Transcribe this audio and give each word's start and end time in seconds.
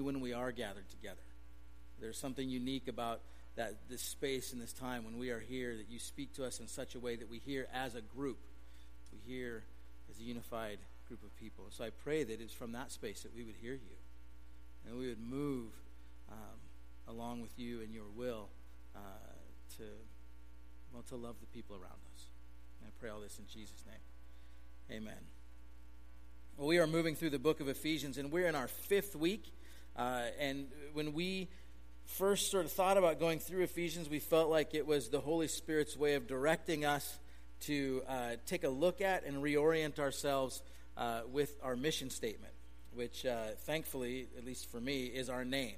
when 0.00 0.20
we 0.20 0.32
are 0.32 0.52
gathered 0.52 0.88
together. 0.90 1.20
There's 2.00 2.18
something 2.18 2.48
unique 2.48 2.88
about 2.88 3.20
that 3.56 3.88
this 3.88 4.02
space 4.02 4.52
and 4.52 4.60
this 4.60 4.72
time 4.72 5.04
when 5.04 5.18
we 5.18 5.30
are 5.30 5.40
here 5.40 5.76
that 5.76 5.88
you 5.88 5.98
speak 5.98 6.34
to 6.34 6.44
us 6.44 6.60
in 6.60 6.68
such 6.68 6.94
a 6.94 7.00
way 7.00 7.16
that 7.16 7.30
we 7.30 7.38
hear 7.38 7.66
as 7.72 7.94
a 7.94 8.02
group. 8.02 8.38
We 9.12 9.32
hear 9.32 9.64
as 10.10 10.20
a 10.20 10.22
unified 10.22 10.78
group 11.08 11.22
of 11.22 11.34
people. 11.36 11.64
So 11.70 11.84
I 11.84 11.90
pray 11.90 12.24
that 12.24 12.40
it's 12.40 12.52
from 12.52 12.72
that 12.72 12.92
space 12.92 13.22
that 13.22 13.34
we 13.34 13.44
would 13.44 13.56
hear 13.56 13.72
you 13.72 13.96
and 14.86 14.98
we 14.98 15.08
would 15.08 15.20
move 15.20 15.72
um, 16.30 16.58
along 17.08 17.40
with 17.40 17.58
you 17.58 17.80
and 17.80 17.92
your 17.92 18.08
will 18.14 18.48
uh, 18.94 18.98
to 19.78 19.84
well 20.92 21.02
to 21.08 21.16
love 21.16 21.36
the 21.40 21.46
people 21.46 21.76
around 21.76 22.00
us. 22.14 22.26
And 22.80 22.88
I 22.88 22.92
pray 23.00 23.10
all 23.10 23.20
this 23.20 23.38
in 23.38 23.46
Jesus' 23.46 23.84
name. 23.86 24.98
Amen. 24.98 25.18
Well, 26.56 26.68
we 26.68 26.78
are 26.78 26.86
moving 26.86 27.16
through 27.16 27.30
the 27.30 27.38
book 27.38 27.60
of 27.60 27.68
Ephesians, 27.68 28.16
and 28.16 28.32
we're 28.32 28.46
in 28.46 28.54
our 28.54 28.68
fifth 28.68 29.14
week. 29.14 29.52
Uh, 29.96 30.24
and 30.38 30.66
when 30.92 31.14
we 31.14 31.48
first 32.04 32.50
sort 32.50 32.66
of 32.66 32.72
thought 32.72 32.98
about 32.98 33.18
going 33.18 33.38
through 33.38 33.62
Ephesians, 33.62 34.08
we 34.10 34.18
felt 34.18 34.50
like 34.50 34.74
it 34.74 34.86
was 34.86 35.08
the 35.08 35.20
Holy 35.20 35.48
Spirit's 35.48 35.96
way 35.96 36.14
of 36.14 36.26
directing 36.26 36.84
us 36.84 37.18
to 37.62 38.02
uh, 38.06 38.32
take 38.44 38.64
a 38.64 38.68
look 38.68 39.00
at 39.00 39.24
and 39.24 39.42
reorient 39.42 39.98
ourselves 39.98 40.62
uh, 40.98 41.22
with 41.32 41.56
our 41.62 41.76
mission 41.76 42.10
statement, 42.10 42.52
which 42.94 43.24
uh, 43.24 43.48
thankfully, 43.60 44.28
at 44.36 44.44
least 44.44 44.70
for 44.70 44.80
me, 44.80 45.06
is 45.06 45.30
our 45.30 45.44
name. 45.44 45.76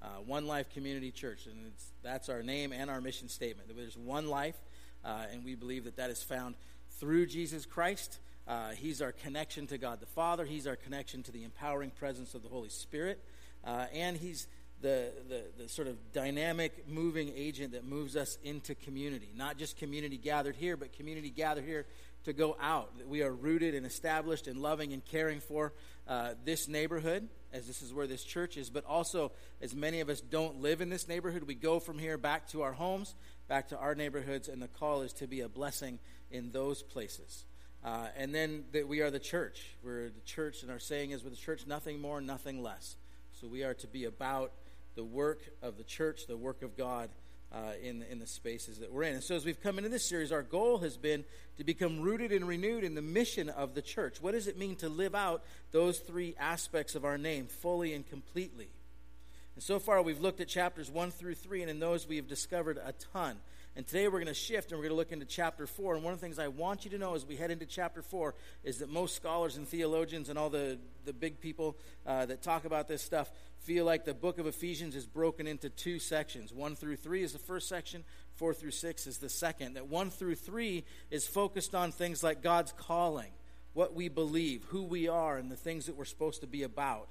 Uh, 0.00 0.06
one 0.24 0.46
Life 0.46 0.72
Community 0.72 1.10
Church, 1.10 1.46
and 1.46 1.72
that's 2.02 2.28
our 2.28 2.42
name 2.42 2.72
and 2.72 2.88
our 2.88 3.00
mission 3.00 3.28
statement. 3.28 3.68
There's 3.76 3.98
one 3.98 4.28
life, 4.28 4.56
uh, 5.04 5.24
and 5.32 5.44
we 5.44 5.56
believe 5.56 5.84
that 5.84 5.96
that 5.96 6.08
is 6.08 6.22
found 6.22 6.54
through 7.00 7.26
Jesus 7.26 7.66
Christ. 7.66 8.18
He's 8.76 9.02
our 9.02 9.12
connection 9.12 9.66
to 9.66 9.76
God 9.76 10.00
the 10.00 10.06
Father. 10.06 10.46
He's 10.46 10.66
our 10.66 10.76
connection 10.76 11.22
to 11.24 11.32
the 11.32 11.44
empowering 11.44 11.90
presence 11.90 12.34
of 12.34 12.42
the 12.42 12.48
Holy 12.48 12.70
Spirit. 12.70 13.22
And 13.92 14.16
He's 14.16 14.46
the, 14.80 15.10
the, 15.28 15.62
the, 15.64 15.68
sort 15.68 15.88
of 15.88 16.12
dynamic 16.12 16.88
moving 16.88 17.32
agent 17.34 17.72
that 17.72 17.84
moves 17.84 18.16
us 18.16 18.38
into 18.44 18.74
community. 18.76 19.28
Not 19.36 19.58
just 19.58 19.76
community 19.76 20.16
gathered 20.16 20.54
here, 20.54 20.76
but 20.76 20.92
community 20.92 21.30
gathered 21.30 21.64
here 21.64 21.86
to 22.24 22.32
go 22.32 22.56
out. 22.60 22.92
We 23.08 23.22
are 23.22 23.32
rooted 23.32 23.74
and 23.74 23.84
established 23.84 24.46
and 24.46 24.60
loving 24.60 24.92
and 24.92 25.04
caring 25.04 25.40
for 25.40 25.72
uh, 26.06 26.34
this 26.44 26.68
neighborhood, 26.68 27.28
as 27.52 27.66
this 27.66 27.82
is 27.82 27.92
where 27.92 28.06
this 28.06 28.24
church 28.24 28.56
is, 28.56 28.70
but 28.70 28.84
also 28.84 29.32
as 29.60 29.74
many 29.74 30.00
of 30.00 30.08
us 30.08 30.20
don't 30.20 30.60
live 30.60 30.80
in 30.80 30.90
this 30.90 31.08
neighborhood, 31.08 31.42
we 31.44 31.54
go 31.54 31.80
from 31.80 31.98
here 31.98 32.16
back 32.16 32.48
to 32.48 32.62
our 32.62 32.72
homes, 32.72 33.14
back 33.48 33.68
to 33.68 33.76
our 33.76 33.94
neighborhoods, 33.94 34.48
and 34.48 34.62
the 34.62 34.68
call 34.68 35.02
is 35.02 35.12
to 35.14 35.26
be 35.26 35.40
a 35.40 35.48
blessing 35.48 35.98
in 36.30 36.50
those 36.50 36.82
places. 36.82 37.44
Uh, 37.84 38.08
and 38.16 38.34
then 38.34 38.64
that 38.72 38.88
we 38.88 39.00
are 39.00 39.10
the 39.10 39.18
church. 39.18 39.76
We're 39.82 40.08
the 40.08 40.20
church, 40.24 40.62
and 40.62 40.70
our 40.70 40.78
saying 40.78 41.12
is, 41.12 41.24
we're 41.24 41.30
the 41.30 41.36
church, 41.36 41.66
nothing 41.66 42.00
more, 42.00 42.20
nothing 42.20 42.62
less. 42.62 42.96
So 43.40 43.46
we 43.46 43.62
are 43.62 43.74
to 43.74 43.86
be 43.86 44.04
about 44.04 44.50
the 44.96 45.04
work 45.04 45.38
of 45.62 45.76
the 45.76 45.84
church, 45.84 46.26
the 46.26 46.36
work 46.36 46.62
of 46.62 46.76
God 46.76 47.08
uh, 47.52 47.74
in, 47.80 48.02
in 48.10 48.18
the 48.18 48.26
spaces 48.26 48.78
that 48.78 48.92
we're 48.92 49.04
in. 49.04 49.14
And 49.14 49.22
so, 49.22 49.36
as 49.36 49.44
we've 49.44 49.62
come 49.62 49.78
into 49.78 49.88
this 49.88 50.08
series, 50.08 50.32
our 50.32 50.42
goal 50.42 50.78
has 50.78 50.96
been 50.96 51.24
to 51.56 51.62
become 51.62 52.00
rooted 52.00 52.32
and 52.32 52.48
renewed 52.48 52.82
in 52.82 52.96
the 52.96 53.02
mission 53.02 53.48
of 53.48 53.74
the 53.74 53.82
church. 53.82 54.20
What 54.20 54.32
does 54.32 54.48
it 54.48 54.58
mean 54.58 54.74
to 54.76 54.88
live 54.88 55.14
out 55.14 55.44
those 55.70 56.00
three 56.00 56.34
aspects 56.36 56.96
of 56.96 57.04
our 57.04 57.16
name 57.16 57.46
fully 57.46 57.94
and 57.94 58.04
completely? 58.04 58.70
And 59.54 59.62
so 59.62 59.78
far, 59.78 60.02
we've 60.02 60.20
looked 60.20 60.40
at 60.40 60.48
chapters 60.48 60.90
1 60.90 61.12
through 61.12 61.36
3, 61.36 61.62
and 61.62 61.70
in 61.70 61.78
those 61.78 62.08
we 62.08 62.16
have 62.16 62.26
discovered 62.26 62.80
a 62.84 62.92
ton. 63.12 63.36
And 63.78 63.86
today 63.86 64.08
we're 64.08 64.18
going 64.18 64.26
to 64.26 64.34
shift 64.34 64.72
and 64.72 64.78
we're 64.80 64.88
going 64.88 64.94
to 64.94 64.96
look 64.96 65.12
into 65.12 65.24
chapter 65.24 65.64
4. 65.64 65.94
And 65.94 66.02
one 66.02 66.12
of 66.12 66.18
the 66.18 66.26
things 66.26 66.40
I 66.40 66.48
want 66.48 66.84
you 66.84 66.90
to 66.90 66.98
know 66.98 67.14
as 67.14 67.24
we 67.24 67.36
head 67.36 67.52
into 67.52 67.64
chapter 67.64 68.02
4 68.02 68.34
is 68.64 68.78
that 68.78 68.90
most 68.90 69.14
scholars 69.14 69.56
and 69.56 69.68
theologians 69.68 70.28
and 70.28 70.36
all 70.36 70.50
the, 70.50 70.80
the 71.04 71.12
big 71.12 71.40
people 71.40 71.76
uh, 72.04 72.26
that 72.26 72.42
talk 72.42 72.64
about 72.64 72.88
this 72.88 73.02
stuff 73.02 73.30
feel 73.60 73.84
like 73.84 74.04
the 74.04 74.14
book 74.14 74.38
of 74.38 74.48
Ephesians 74.48 74.96
is 74.96 75.06
broken 75.06 75.46
into 75.46 75.70
two 75.70 76.00
sections. 76.00 76.52
1 76.52 76.74
through 76.74 76.96
3 76.96 77.22
is 77.22 77.32
the 77.32 77.38
first 77.38 77.68
section, 77.68 78.02
4 78.34 78.52
through 78.52 78.72
6 78.72 79.06
is 79.06 79.18
the 79.18 79.28
second. 79.28 79.74
That 79.74 79.86
1 79.86 80.10
through 80.10 80.34
3 80.34 80.84
is 81.12 81.28
focused 81.28 81.72
on 81.72 81.92
things 81.92 82.20
like 82.20 82.42
God's 82.42 82.72
calling, 82.72 83.30
what 83.74 83.94
we 83.94 84.08
believe, 84.08 84.64
who 84.70 84.82
we 84.82 85.06
are, 85.06 85.36
and 85.36 85.52
the 85.52 85.56
things 85.56 85.86
that 85.86 85.96
we're 85.96 86.04
supposed 86.04 86.40
to 86.40 86.48
be 86.48 86.64
about. 86.64 87.06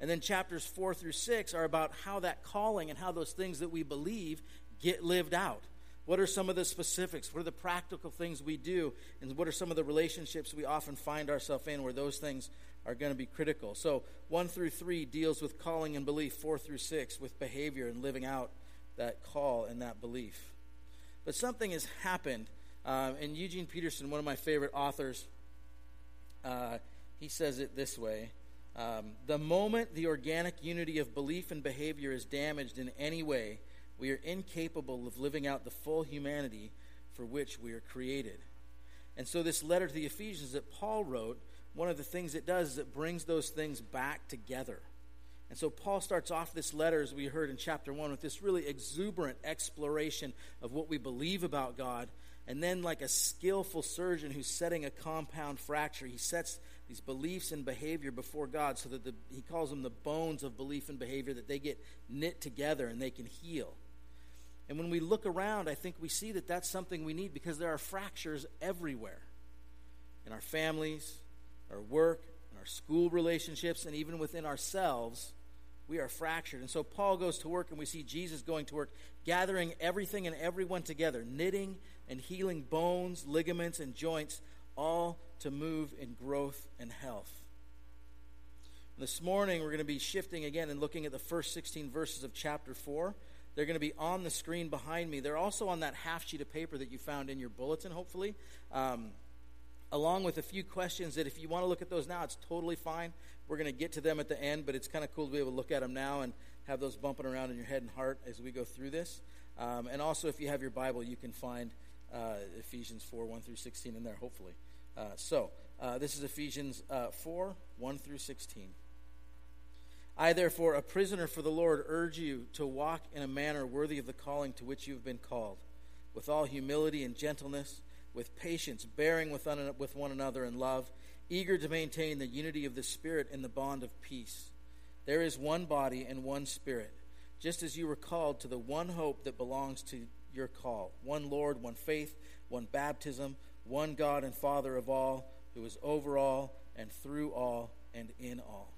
And 0.00 0.08
then 0.08 0.20
chapters 0.20 0.64
4 0.64 0.94
through 0.94 1.12
6 1.12 1.52
are 1.52 1.64
about 1.64 1.92
how 2.06 2.20
that 2.20 2.44
calling 2.44 2.88
and 2.88 2.98
how 2.98 3.12
those 3.12 3.32
things 3.32 3.58
that 3.58 3.70
we 3.70 3.82
believe 3.82 4.40
get 4.80 5.04
lived 5.04 5.34
out. 5.34 5.64
What 6.08 6.20
are 6.20 6.26
some 6.26 6.48
of 6.48 6.56
the 6.56 6.64
specifics? 6.64 7.34
What 7.34 7.40
are 7.40 7.44
the 7.44 7.52
practical 7.52 8.08
things 8.08 8.42
we 8.42 8.56
do? 8.56 8.94
And 9.20 9.36
what 9.36 9.46
are 9.46 9.52
some 9.52 9.68
of 9.68 9.76
the 9.76 9.84
relationships 9.84 10.54
we 10.54 10.64
often 10.64 10.96
find 10.96 11.28
ourselves 11.28 11.68
in 11.68 11.82
where 11.82 11.92
those 11.92 12.16
things 12.16 12.48
are 12.86 12.94
going 12.94 13.12
to 13.12 13.14
be 13.14 13.26
critical? 13.26 13.74
So, 13.74 14.04
1 14.30 14.48
through 14.48 14.70
3 14.70 15.04
deals 15.04 15.42
with 15.42 15.58
calling 15.58 15.96
and 15.96 16.06
belief, 16.06 16.32
4 16.32 16.56
through 16.56 16.78
6 16.78 17.20
with 17.20 17.38
behavior 17.38 17.88
and 17.88 18.00
living 18.00 18.24
out 18.24 18.52
that 18.96 19.22
call 19.22 19.66
and 19.66 19.82
that 19.82 20.00
belief. 20.00 20.54
But 21.26 21.34
something 21.34 21.72
has 21.72 21.86
happened. 22.02 22.46
Um, 22.86 23.16
and 23.20 23.36
Eugene 23.36 23.66
Peterson, 23.66 24.08
one 24.08 24.18
of 24.18 24.24
my 24.24 24.36
favorite 24.36 24.70
authors, 24.72 25.26
uh, 26.42 26.78
he 27.20 27.28
says 27.28 27.58
it 27.58 27.76
this 27.76 27.98
way 27.98 28.30
um, 28.76 29.10
The 29.26 29.36
moment 29.36 29.94
the 29.94 30.06
organic 30.06 30.64
unity 30.64 31.00
of 31.00 31.14
belief 31.14 31.50
and 31.50 31.62
behavior 31.62 32.12
is 32.12 32.24
damaged 32.24 32.78
in 32.78 32.92
any 32.98 33.22
way, 33.22 33.58
we 33.98 34.10
are 34.12 34.20
incapable 34.22 35.06
of 35.06 35.18
living 35.18 35.46
out 35.46 35.64
the 35.64 35.70
full 35.70 36.02
humanity 36.02 36.70
for 37.14 37.24
which 37.24 37.58
we 37.58 37.72
are 37.72 37.80
created. 37.80 38.38
And 39.16 39.26
so, 39.26 39.42
this 39.42 39.64
letter 39.64 39.88
to 39.88 39.92
the 39.92 40.06
Ephesians 40.06 40.52
that 40.52 40.70
Paul 40.72 41.04
wrote, 41.04 41.40
one 41.74 41.88
of 41.88 41.96
the 41.96 42.04
things 42.04 42.34
it 42.34 42.46
does 42.46 42.72
is 42.72 42.78
it 42.78 42.94
brings 42.94 43.24
those 43.24 43.48
things 43.48 43.80
back 43.80 44.28
together. 44.28 44.80
And 45.50 45.58
so, 45.58 45.70
Paul 45.70 46.00
starts 46.00 46.30
off 46.30 46.54
this 46.54 46.72
letter, 46.72 47.02
as 47.02 47.12
we 47.12 47.26
heard 47.26 47.50
in 47.50 47.56
chapter 47.56 47.92
1, 47.92 48.10
with 48.12 48.20
this 48.20 48.42
really 48.42 48.66
exuberant 48.66 49.38
exploration 49.42 50.32
of 50.62 50.72
what 50.72 50.88
we 50.88 50.98
believe 50.98 51.42
about 51.42 51.76
God. 51.76 52.08
And 52.46 52.62
then, 52.62 52.82
like 52.82 53.02
a 53.02 53.08
skillful 53.08 53.82
surgeon 53.82 54.30
who's 54.30 54.46
setting 54.46 54.84
a 54.84 54.90
compound 54.90 55.58
fracture, 55.58 56.06
he 56.06 56.16
sets 56.16 56.60
these 56.88 57.00
beliefs 57.00 57.50
and 57.50 57.64
behavior 57.64 58.12
before 58.12 58.46
God 58.46 58.78
so 58.78 58.88
that 58.90 59.04
the, 59.04 59.14
he 59.30 59.42
calls 59.42 59.70
them 59.70 59.82
the 59.82 59.90
bones 59.90 60.44
of 60.44 60.56
belief 60.56 60.88
and 60.88 60.98
behavior, 60.98 61.34
that 61.34 61.48
they 61.48 61.58
get 61.58 61.84
knit 62.08 62.40
together 62.40 62.86
and 62.86 63.02
they 63.02 63.10
can 63.10 63.26
heal. 63.26 63.74
And 64.68 64.78
when 64.78 64.90
we 64.90 65.00
look 65.00 65.24
around, 65.24 65.68
I 65.68 65.74
think 65.74 65.96
we 66.00 66.08
see 66.08 66.32
that 66.32 66.46
that's 66.46 66.68
something 66.68 67.04
we 67.04 67.14
need 67.14 67.32
because 67.32 67.58
there 67.58 67.72
are 67.72 67.78
fractures 67.78 68.44
everywhere 68.60 69.20
in 70.26 70.32
our 70.32 70.40
families, 70.40 71.20
our 71.70 71.80
work, 71.80 72.22
our 72.58 72.66
school 72.66 73.08
relationships, 73.08 73.86
and 73.86 73.94
even 73.94 74.18
within 74.18 74.44
ourselves. 74.44 75.32
We 75.88 75.98
are 76.00 76.08
fractured. 76.08 76.60
And 76.60 76.68
so 76.68 76.82
Paul 76.82 77.16
goes 77.16 77.38
to 77.38 77.48
work, 77.48 77.70
and 77.70 77.78
we 77.78 77.86
see 77.86 78.02
Jesus 78.02 78.42
going 78.42 78.66
to 78.66 78.74
work, 78.74 78.90
gathering 79.24 79.72
everything 79.80 80.26
and 80.26 80.36
everyone 80.36 80.82
together, 80.82 81.24
knitting 81.26 81.76
and 82.08 82.20
healing 82.20 82.62
bones, 82.62 83.26
ligaments, 83.26 83.80
and 83.80 83.94
joints, 83.94 84.42
all 84.76 85.18
to 85.40 85.50
move 85.50 85.94
in 85.98 86.14
growth 86.14 86.68
and 86.78 86.92
health. 86.92 87.32
This 88.98 89.22
morning, 89.22 89.62
we're 89.62 89.68
going 89.68 89.78
to 89.78 89.84
be 89.84 89.98
shifting 89.98 90.44
again 90.44 90.70
and 90.70 90.80
looking 90.80 91.06
at 91.06 91.12
the 91.12 91.18
first 91.18 91.54
16 91.54 91.90
verses 91.90 92.24
of 92.24 92.34
chapter 92.34 92.74
4. 92.74 93.14
They're 93.58 93.66
going 93.66 93.74
to 93.74 93.80
be 93.80 93.92
on 93.98 94.22
the 94.22 94.30
screen 94.30 94.68
behind 94.68 95.10
me. 95.10 95.18
They're 95.18 95.36
also 95.36 95.66
on 95.66 95.80
that 95.80 95.92
half 95.92 96.24
sheet 96.24 96.40
of 96.40 96.52
paper 96.52 96.78
that 96.78 96.92
you 96.92 96.98
found 96.98 97.28
in 97.28 97.40
your 97.40 97.48
bulletin, 97.48 97.90
hopefully, 97.90 98.36
um, 98.70 99.08
along 99.90 100.22
with 100.22 100.38
a 100.38 100.42
few 100.42 100.62
questions 100.62 101.16
that 101.16 101.26
if 101.26 101.42
you 101.42 101.48
want 101.48 101.64
to 101.64 101.66
look 101.66 101.82
at 101.82 101.90
those 101.90 102.06
now, 102.06 102.22
it's 102.22 102.38
totally 102.48 102.76
fine. 102.76 103.12
We're 103.48 103.56
going 103.56 103.66
to 103.66 103.76
get 103.76 103.94
to 103.94 104.00
them 104.00 104.20
at 104.20 104.28
the 104.28 104.40
end, 104.40 104.64
but 104.64 104.76
it's 104.76 104.86
kind 104.86 105.04
of 105.04 105.12
cool 105.12 105.26
to 105.26 105.32
be 105.32 105.38
able 105.40 105.50
to 105.50 105.56
look 105.56 105.72
at 105.72 105.80
them 105.80 105.92
now 105.92 106.20
and 106.20 106.34
have 106.68 106.78
those 106.78 106.94
bumping 106.94 107.26
around 107.26 107.50
in 107.50 107.56
your 107.56 107.66
head 107.66 107.82
and 107.82 107.90
heart 107.90 108.20
as 108.28 108.40
we 108.40 108.52
go 108.52 108.62
through 108.62 108.90
this. 108.90 109.22
Um, 109.58 109.88
and 109.90 110.00
also, 110.00 110.28
if 110.28 110.40
you 110.40 110.46
have 110.46 110.62
your 110.62 110.70
Bible, 110.70 111.02
you 111.02 111.16
can 111.16 111.32
find 111.32 111.72
uh, 112.14 112.34
Ephesians 112.60 113.02
4 113.10 113.26
1 113.26 113.40
through 113.40 113.56
16 113.56 113.96
in 113.96 114.04
there, 114.04 114.18
hopefully. 114.20 114.52
Uh, 114.96 115.06
so, 115.16 115.50
uh, 115.80 115.98
this 115.98 116.16
is 116.16 116.22
Ephesians 116.22 116.84
uh, 116.90 117.08
4 117.08 117.56
1 117.78 117.98
through 117.98 118.18
16. 118.18 118.68
I, 120.20 120.32
therefore, 120.32 120.74
a 120.74 120.82
prisoner 120.82 121.28
for 121.28 121.42
the 121.42 121.50
Lord, 121.50 121.84
urge 121.86 122.18
you 122.18 122.46
to 122.54 122.66
walk 122.66 123.02
in 123.14 123.22
a 123.22 123.28
manner 123.28 123.64
worthy 123.64 123.98
of 123.98 124.06
the 124.06 124.12
calling 124.12 124.52
to 124.54 124.64
which 124.64 124.88
you 124.88 124.94
have 124.94 125.04
been 125.04 125.18
called, 125.18 125.58
with 126.12 126.28
all 126.28 126.44
humility 126.44 127.04
and 127.04 127.16
gentleness, 127.16 127.80
with 128.14 128.34
patience, 128.34 128.84
bearing 128.84 129.30
with, 129.30 129.46
un- 129.46 129.74
with 129.78 129.94
one 129.94 130.10
another 130.10 130.44
in 130.44 130.58
love, 130.58 130.90
eager 131.30 131.56
to 131.56 131.68
maintain 131.68 132.18
the 132.18 132.26
unity 132.26 132.64
of 132.64 132.74
the 132.74 132.82
Spirit 132.82 133.28
in 133.30 133.42
the 133.42 133.48
bond 133.48 133.84
of 133.84 134.02
peace. 134.02 134.50
There 135.06 135.22
is 135.22 135.38
one 135.38 135.66
body 135.66 136.04
and 136.08 136.24
one 136.24 136.46
Spirit, 136.46 136.92
just 137.38 137.62
as 137.62 137.76
you 137.76 137.86
were 137.86 137.94
called 137.94 138.40
to 138.40 138.48
the 138.48 138.58
one 138.58 138.88
hope 138.88 139.22
that 139.22 139.38
belongs 139.38 139.82
to 139.84 140.06
your 140.34 140.48
call 140.48 140.92
one 141.04 141.30
Lord, 141.30 141.62
one 141.62 141.74
faith, 141.74 142.16
one 142.48 142.66
baptism, 142.70 143.36
one 143.62 143.94
God 143.94 144.24
and 144.24 144.34
Father 144.34 144.76
of 144.76 144.88
all, 144.88 145.32
who 145.54 145.64
is 145.64 145.78
over 145.80 146.18
all 146.18 146.56
and 146.74 146.90
through 146.90 147.30
all 147.30 147.70
and 147.94 148.10
in 148.18 148.40
all. 148.40 148.77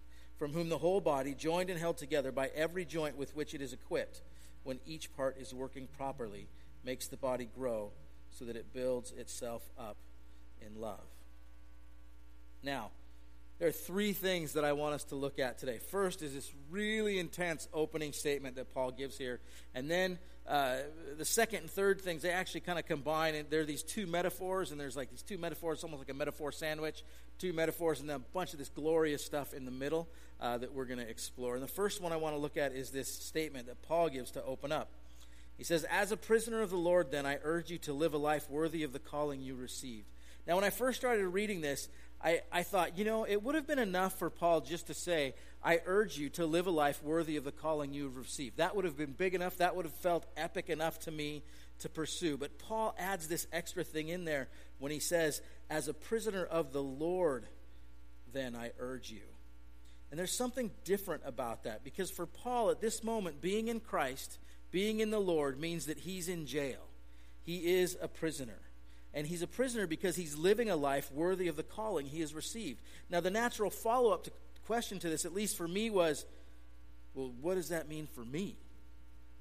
from 0.41 0.53
whom 0.53 0.69
the 0.69 0.77
whole 0.79 0.99
body, 0.99 1.35
joined 1.35 1.69
and 1.69 1.77
held 1.77 1.97
together 1.97 2.31
by 2.31 2.49
every 2.55 2.83
joint 2.83 3.15
with 3.15 3.35
which 3.35 3.53
it 3.53 3.61
is 3.61 3.73
equipped, 3.73 4.23
when 4.63 4.79
each 4.87 5.15
part 5.15 5.37
is 5.37 5.53
working 5.53 5.87
properly, 5.95 6.47
makes 6.83 7.05
the 7.05 7.15
body 7.15 7.47
grow 7.55 7.91
so 8.31 8.45
that 8.45 8.55
it 8.55 8.73
builds 8.73 9.11
itself 9.11 9.61
up 9.77 9.97
in 10.59 10.81
love. 10.81 11.05
Now, 12.63 12.89
there 13.61 13.69
are 13.69 13.71
three 13.71 14.11
things 14.11 14.53
that 14.53 14.65
I 14.65 14.73
want 14.73 14.95
us 14.95 15.03
to 15.05 15.15
look 15.15 15.37
at 15.37 15.59
today. 15.59 15.77
First 15.77 16.23
is 16.23 16.33
this 16.33 16.51
really 16.71 17.19
intense 17.19 17.67
opening 17.71 18.11
statement 18.11 18.55
that 18.55 18.73
Paul 18.73 18.89
gives 18.89 19.19
here. 19.19 19.39
And 19.75 19.87
then 19.87 20.17
uh, 20.47 20.77
the 21.19 21.25
second 21.25 21.59
and 21.59 21.69
third 21.69 22.01
things, 22.01 22.23
they 22.23 22.31
actually 22.31 22.61
kind 22.61 22.79
of 22.79 22.87
combine. 22.87 23.35
And 23.35 23.47
there 23.51 23.61
are 23.61 23.65
these 23.65 23.83
two 23.83 24.07
metaphors, 24.07 24.71
and 24.71 24.81
there's 24.81 24.97
like 24.97 25.11
these 25.11 25.21
two 25.21 25.37
metaphors, 25.37 25.83
almost 25.83 25.99
like 25.99 26.09
a 26.09 26.15
metaphor 26.15 26.51
sandwich, 26.51 27.03
two 27.37 27.53
metaphors, 27.53 27.99
and 27.99 28.09
then 28.09 28.15
a 28.15 28.33
bunch 28.33 28.53
of 28.53 28.57
this 28.57 28.69
glorious 28.69 29.23
stuff 29.23 29.53
in 29.53 29.65
the 29.65 29.71
middle 29.71 30.07
uh, 30.39 30.57
that 30.57 30.73
we're 30.73 30.85
going 30.85 30.97
to 30.97 31.07
explore. 31.07 31.53
And 31.53 31.61
the 31.61 31.67
first 31.67 32.01
one 32.01 32.11
I 32.11 32.15
want 32.15 32.35
to 32.35 32.41
look 32.41 32.57
at 32.57 32.71
is 32.71 32.89
this 32.89 33.13
statement 33.13 33.67
that 33.67 33.79
Paul 33.83 34.09
gives 34.09 34.31
to 34.31 34.43
open 34.43 34.71
up. 34.71 34.89
He 35.59 35.63
says, 35.63 35.83
As 35.83 36.11
a 36.11 36.17
prisoner 36.17 36.63
of 36.63 36.71
the 36.71 36.77
Lord, 36.77 37.11
then, 37.11 37.27
I 37.27 37.37
urge 37.43 37.69
you 37.69 37.77
to 37.77 37.93
live 37.93 38.15
a 38.15 38.17
life 38.17 38.49
worthy 38.49 38.81
of 38.81 38.91
the 38.91 38.97
calling 38.97 39.39
you 39.39 39.53
received. 39.53 40.07
Now, 40.47 40.55
when 40.55 40.63
I 40.63 40.71
first 40.71 40.99
started 40.99 41.27
reading 41.27 41.61
this, 41.61 41.87
I, 42.23 42.41
I 42.51 42.63
thought, 42.63 42.97
you 42.97 43.05
know, 43.05 43.25
it 43.25 43.41
would 43.41 43.55
have 43.55 43.65
been 43.65 43.79
enough 43.79 44.19
for 44.19 44.29
Paul 44.29 44.61
just 44.61 44.87
to 44.87 44.93
say, 44.93 45.33
I 45.63 45.81
urge 45.85 46.17
you 46.17 46.29
to 46.31 46.45
live 46.45 46.67
a 46.67 46.71
life 46.71 47.03
worthy 47.03 47.37
of 47.37 47.43
the 47.43 47.51
calling 47.51 47.93
you 47.93 48.03
have 48.03 48.17
received. 48.17 48.57
That 48.57 48.75
would 48.75 48.85
have 48.85 48.97
been 48.97 49.13
big 49.13 49.33
enough. 49.33 49.57
That 49.57 49.75
would 49.75 49.85
have 49.85 49.93
felt 49.95 50.25
epic 50.37 50.69
enough 50.69 50.99
to 51.01 51.11
me 51.11 51.43
to 51.79 51.89
pursue. 51.89 52.37
But 52.37 52.59
Paul 52.59 52.95
adds 52.99 53.27
this 53.27 53.47
extra 53.51 53.83
thing 53.83 54.09
in 54.09 54.25
there 54.25 54.49
when 54.77 54.91
he 54.91 54.99
says, 54.99 55.41
As 55.69 55.87
a 55.87 55.93
prisoner 55.93 56.43
of 56.43 56.73
the 56.73 56.83
Lord, 56.83 57.45
then 58.33 58.55
I 58.55 58.71
urge 58.79 59.11
you. 59.11 59.21
And 60.11 60.19
there's 60.19 60.35
something 60.35 60.71
different 60.83 61.23
about 61.25 61.63
that 61.63 61.83
because 61.83 62.11
for 62.11 62.25
Paul 62.25 62.69
at 62.69 62.81
this 62.81 63.03
moment, 63.03 63.41
being 63.41 63.67
in 63.67 63.79
Christ, 63.79 64.39
being 64.69 64.99
in 64.99 65.09
the 65.09 65.19
Lord, 65.19 65.59
means 65.59 65.85
that 65.85 65.99
he's 65.99 66.27
in 66.27 66.45
jail. 66.45 66.87
He 67.43 67.75
is 67.79 67.97
a 67.99 68.07
prisoner 68.07 68.59
and 69.13 69.27
he's 69.27 69.41
a 69.41 69.47
prisoner 69.47 69.87
because 69.87 70.15
he's 70.15 70.35
living 70.35 70.69
a 70.69 70.75
life 70.75 71.11
worthy 71.11 71.47
of 71.47 71.55
the 71.55 71.63
calling 71.63 72.05
he 72.05 72.21
has 72.21 72.33
received. 72.33 72.79
Now, 73.09 73.19
the 73.19 73.29
natural 73.29 73.69
follow 73.69 74.11
up 74.11 74.27
question 74.65 74.99
to 74.99 75.09
this, 75.09 75.25
at 75.25 75.33
least 75.33 75.57
for 75.57 75.67
me, 75.67 75.89
was 75.89 76.25
well, 77.13 77.33
what 77.41 77.55
does 77.55 77.69
that 77.69 77.89
mean 77.89 78.07
for 78.07 78.23
me? 78.23 78.55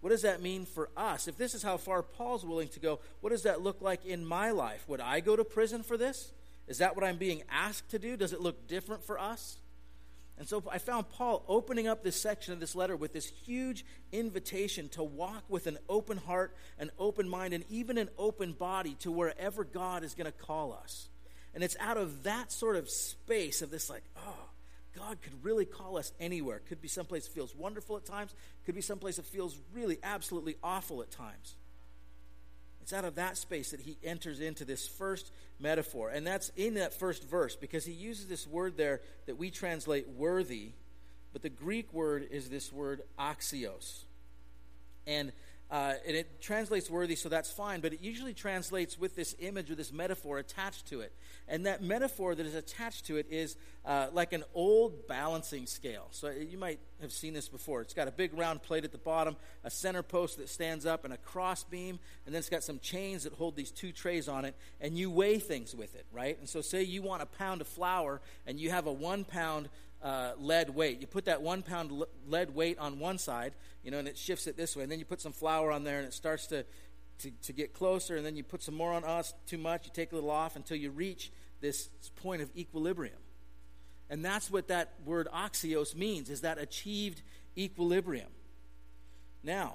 What 0.00 0.10
does 0.10 0.22
that 0.22 0.42
mean 0.42 0.64
for 0.64 0.88
us? 0.96 1.28
If 1.28 1.36
this 1.36 1.54
is 1.54 1.62
how 1.62 1.76
far 1.76 2.02
Paul's 2.02 2.44
willing 2.44 2.68
to 2.68 2.80
go, 2.80 3.00
what 3.20 3.30
does 3.30 3.42
that 3.42 3.60
look 3.60 3.80
like 3.82 4.04
in 4.04 4.24
my 4.24 4.50
life? 4.50 4.84
Would 4.88 5.00
I 5.00 5.20
go 5.20 5.36
to 5.36 5.44
prison 5.44 5.82
for 5.82 5.96
this? 5.96 6.32
Is 6.66 6.78
that 6.78 6.96
what 6.96 7.04
I'm 7.04 7.16
being 7.16 7.42
asked 7.50 7.90
to 7.90 7.98
do? 7.98 8.16
Does 8.16 8.32
it 8.32 8.40
look 8.40 8.66
different 8.66 9.04
for 9.04 9.18
us? 9.18 9.58
And 10.40 10.48
so 10.48 10.64
I 10.72 10.78
found 10.78 11.10
Paul 11.10 11.44
opening 11.48 11.86
up 11.86 12.02
this 12.02 12.18
section 12.18 12.54
of 12.54 12.60
this 12.60 12.74
letter 12.74 12.96
with 12.96 13.12
this 13.12 13.26
huge 13.26 13.84
invitation 14.10 14.88
to 14.90 15.02
walk 15.02 15.44
with 15.50 15.66
an 15.66 15.76
open 15.86 16.16
heart, 16.16 16.56
an 16.78 16.90
open 16.98 17.28
mind, 17.28 17.52
and 17.52 17.62
even 17.68 17.98
an 17.98 18.08
open 18.16 18.52
body 18.52 18.94
to 19.00 19.12
wherever 19.12 19.64
God 19.64 20.02
is 20.02 20.14
going 20.14 20.32
to 20.32 20.32
call 20.32 20.72
us. 20.72 21.10
And 21.54 21.62
it's 21.62 21.76
out 21.78 21.98
of 21.98 22.22
that 22.22 22.52
sort 22.52 22.76
of 22.76 22.88
space 22.88 23.60
of 23.60 23.70
this, 23.70 23.90
like, 23.90 24.02
oh, 24.16 24.48
God 24.96 25.20
could 25.20 25.44
really 25.44 25.66
call 25.66 25.98
us 25.98 26.10
anywhere. 26.18 26.62
Could 26.66 26.80
be 26.80 26.88
someplace 26.88 27.26
that 27.26 27.34
feels 27.34 27.54
wonderful 27.54 27.98
at 27.98 28.06
times, 28.06 28.34
could 28.64 28.74
be 28.74 28.80
someplace 28.80 29.16
that 29.16 29.26
feels 29.26 29.58
really 29.74 29.98
absolutely 30.02 30.56
awful 30.62 31.02
at 31.02 31.10
times. 31.10 31.54
It's 32.90 32.98
out 32.98 33.04
of 33.04 33.14
that 33.14 33.36
space 33.36 33.70
that 33.70 33.78
he 33.78 33.96
enters 34.02 34.40
into 34.40 34.64
this 34.64 34.88
first 34.88 35.30
metaphor. 35.60 36.10
And 36.10 36.26
that's 36.26 36.50
in 36.56 36.74
that 36.74 36.92
first 36.92 37.22
verse 37.22 37.54
because 37.54 37.84
he 37.84 37.92
uses 37.92 38.26
this 38.26 38.48
word 38.48 38.76
there 38.76 39.00
that 39.26 39.38
we 39.38 39.52
translate 39.52 40.08
worthy, 40.08 40.72
but 41.32 41.42
the 41.42 41.50
Greek 41.50 41.92
word 41.92 42.26
is 42.32 42.50
this 42.50 42.72
word 42.72 43.02
axios. 43.16 44.02
And 45.06 45.30
uh, 45.70 45.94
and 46.04 46.16
it 46.16 46.40
translates 46.40 46.90
worthy, 46.90 47.14
so 47.14 47.28
that's 47.28 47.50
fine, 47.50 47.80
but 47.80 47.92
it 47.92 48.00
usually 48.00 48.34
translates 48.34 48.98
with 48.98 49.14
this 49.14 49.36
image 49.38 49.70
or 49.70 49.76
this 49.76 49.92
metaphor 49.92 50.38
attached 50.38 50.86
to 50.88 51.00
it. 51.00 51.12
And 51.46 51.64
that 51.66 51.80
metaphor 51.80 52.34
that 52.34 52.44
is 52.44 52.56
attached 52.56 53.06
to 53.06 53.18
it 53.18 53.26
is 53.30 53.56
uh, 53.84 54.08
like 54.12 54.32
an 54.32 54.42
old 54.52 55.06
balancing 55.06 55.66
scale. 55.66 56.08
So 56.10 56.30
you 56.30 56.58
might 56.58 56.80
have 57.00 57.12
seen 57.12 57.34
this 57.34 57.48
before. 57.48 57.82
It's 57.82 57.94
got 57.94 58.08
a 58.08 58.10
big 58.12 58.36
round 58.36 58.62
plate 58.62 58.84
at 58.84 58.90
the 58.90 58.98
bottom, 58.98 59.36
a 59.62 59.70
center 59.70 60.02
post 60.02 60.38
that 60.38 60.48
stands 60.48 60.86
up, 60.86 61.04
and 61.04 61.14
a 61.14 61.18
cross 61.18 61.62
beam, 61.62 62.00
and 62.26 62.34
then 62.34 62.40
it's 62.40 62.50
got 62.50 62.64
some 62.64 62.80
chains 62.80 63.22
that 63.22 63.32
hold 63.34 63.54
these 63.54 63.70
two 63.70 63.92
trays 63.92 64.28
on 64.28 64.44
it, 64.44 64.56
and 64.80 64.98
you 64.98 65.08
weigh 65.08 65.38
things 65.38 65.74
with 65.74 65.94
it, 65.94 66.04
right? 66.12 66.36
And 66.40 66.48
so, 66.48 66.62
say 66.62 66.82
you 66.82 67.00
want 67.02 67.22
a 67.22 67.26
pound 67.26 67.60
of 67.60 67.68
flour, 67.68 68.20
and 68.44 68.58
you 68.58 68.70
have 68.70 68.88
a 68.88 68.92
one 68.92 69.22
pound 69.22 69.68
uh, 70.02 70.32
lead 70.38 70.70
weight. 70.70 71.00
You 71.00 71.06
put 71.06 71.26
that 71.26 71.42
one 71.42 71.62
pound 71.62 72.04
lead 72.26 72.54
weight 72.54 72.78
on 72.78 72.98
one 72.98 73.18
side, 73.18 73.52
you 73.82 73.90
know, 73.90 73.98
and 73.98 74.08
it 74.08 74.16
shifts 74.16 74.46
it 74.46 74.56
this 74.56 74.76
way. 74.76 74.82
And 74.82 74.92
then 74.92 74.98
you 74.98 75.04
put 75.04 75.20
some 75.20 75.32
flour 75.32 75.70
on 75.70 75.84
there, 75.84 75.98
and 75.98 76.06
it 76.06 76.14
starts 76.14 76.46
to, 76.48 76.64
to, 77.18 77.30
to 77.42 77.52
get 77.52 77.74
closer. 77.74 78.16
And 78.16 78.24
then 78.24 78.36
you 78.36 78.42
put 78.42 78.62
some 78.62 78.74
more 78.74 78.92
on 78.92 79.04
us, 79.04 79.34
too 79.46 79.58
much. 79.58 79.86
You 79.86 79.92
take 79.94 80.12
a 80.12 80.14
little 80.14 80.30
off 80.30 80.56
until 80.56 80.76
you 80.76 80.90
reach 80.90 81.32
this 81.60 81.88
point 82.22 82.42
of 82.42 82.50
equilibrium. 82.56 83.18
And 84.08 84.24
that's 84.24 84.50
what 84.50 84.68
that 84.68 84.94
word 85.04 85.28
axios 85.32 85.94
means, 85.94 86.30
is 86.30 86.40
that 86.40 86.58
achieved 86.58 87.22
equilibrium. 87.56 88.30
Now, 89.42 89.74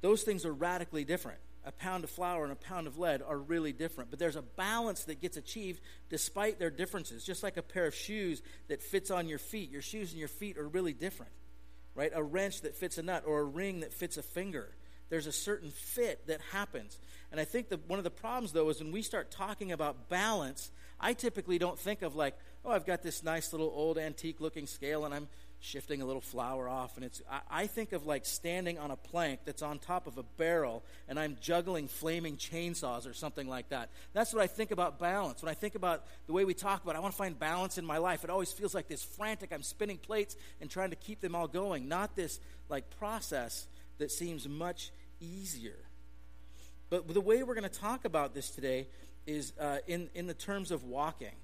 those 0.00 0.22
things 0.22 0.44
are 0.44 0.52
radically 0.52 1.04
different 1.04 1.38
a 1.64 1.72
pound 1.72 2.04
of 2.04 2.10
flour 2.10 2.42
and 2.42 2.52
a 2.52 2.56
pound 2.56 2.86
of 2.86 2.98
lead 2.98 3.22
are 3.22 3.38
really 3.38 3.72
different. 3.72 4.10
But 4.10 4.18
there's 4.18 4.36
a 4.36 4.42
balance 4.42 5.04
that 5.04 5.20
gets 5.20 5.36
achieved 5.36 5.80
despite 6.08 6.58
their 6.58 6.70
differences. 6.70 7.24
Just 7.24 7.42
like 7.42 7.56
a 7.56 7.62
pair 7.62 7.86
of 7.86 7.94
shoes 7.94 8.42
that 8.68 8.82
fits 8.82 9.10
on 9.10 9.28
your 9.28 9.38
feet. 9.38 9.70
Your 9.70 9.82
shoes 9.82 10.10
and 10.10 10.18
your 10.18 10.28
feet 10.28 10.58
are 10.58 10.66
really 10.66 10.92
different, 10.92 11.32
right? 11.94 12.10
A 12.14 12.22
wrench 12.22 12.62
that 12.62 12.74
fits 12.74 12.98
a 12.98 13.02
nut 13.02 13.24
or 13.26 13.40
a 13.40 13.44
ring 13.44 13.80
that 13.80 13.92
fits 13.92 14.16
a 14.16 14.22
finger. 14.22 14.74
There's 15.08 15.26
a 15.26 15.32
certain 15.32 15.70
fit 15.70 16.26
that 16.26 16.40
happens. 16.52 16.98
And 17.30 17.40
I 17.40 17.44
think 17.44 17.68
that 17.68 17.88
one 17.88 17.98
of 17.98 18.04
the 18.04 18.10
problems, 18.10 18.52
though, 18.52 18.68
is 18.70 18.80
when 18.80 18.92
we 18.92 19.02
start 19.02 19.30
talking 19.30 19.70
about 19.70 20.08
balance, 20.08 20.70
I 20.98 21.12
typically 21.12 21.58
don't 21.58 21.78
think 21.78 22.02
of 22.02 22.14
like, 22.14 22.36
oh, 22.64 22.70
I've 22.70 22.86
got 22.86 23.02
this 23.02 23.22
nice 23.22 23.52
little 23.52 23.70
old 23.74 23.98
antique 23.98 24.40
looking 24.40 24.66
scale 24.66 25.04
and 25.04 25.14
I'm 25.14 25.28
shifting 25.62 26.02
a 26.02 26.04
little 26.04 26.20
flour 26.20 26.68
off. 26.68 26.96
And 26.96 27.04
it's, 27.04 27.22
I, 27.30 27.62
I, 27.62 27.66
think 27.68 27.92
of 27.92 28.04
like 28.04 28.26
standing 28.26 28.78
on 28.78 28.90
a 28.90 28.96
plank 28.96 29.40
that's 29.44 29.62
on 29.62 29.78
top 29.78 30.08
of 30.08 30.18
a 30.18 30.24
barrel 30.36 30.82
and 31.08 31.20
I'm 31.20 31.36
juggling 31.40 31.86
flaming 31.86 32.36
chainsaws 32.36 33.08
or 33.08 33.14
something 33.14 33.48
like 33.48 33.68
that. 33.68 33.88
That's 34.12 34.34
what 34.34 34.42
I 34.42 34.48
think 34.48 34.72
about 34.72 34.98
balance. 34.98 35.40
When 35.40 35.48
I 35.48 35.54
think 35.54 35.76
about 35.76 36.04
the 36.26 36.32
way 36.32 36.44
we 36.44 36.52
talk 36.52 36.82
about, 36.82 36.96
I 36.96 36.98
want 36.98 37.14
to 37.14 37.18
find 37.18 37.38
balance 37.38 37.78
in 37.78 37.86
my 37.86 37.98
life. 37.98 38.24
It 38.24 38.30
always 38.30 38.50
feels 38.50 38.74
like 38.74 38.88
this 38.88 39.04
frantic, 39.04 39.52
I'm 39.52 39.62
spinning 39.62 39.98
plates 39.98 40.36
and 40.60 40.68
trying 40.68 40.90
to 40.90 40.96
keep 40.96 41.20
them 41.20 41.36
all 41.36 41.46
going, 41.46 41.86
not 41.86 42.16
this 42.16 42.40
like 42.68 42.90
process 42.98 43.68
that 43.98 44.10
seems 44.10 44.48
much 44.48 44.90
easier. 45.20 45.78
But 46.90 47.06
the 47.14 47.20
way 47.20 47.44
we're 47.44 47.54
going 47.54 47.70
to 47.70 47.80
talk 47.80 48.04
about 48.04 48.34
this 48.34 48.50
today 48.50 48.88
is 49.28 49.52
uh, 49.60 49.78
in, 49.86 50.10
in 50.14 50.26
the 50.26 50.34
terms 50.34 50.72
of 50.72 50.82
walking. 50.82 51.36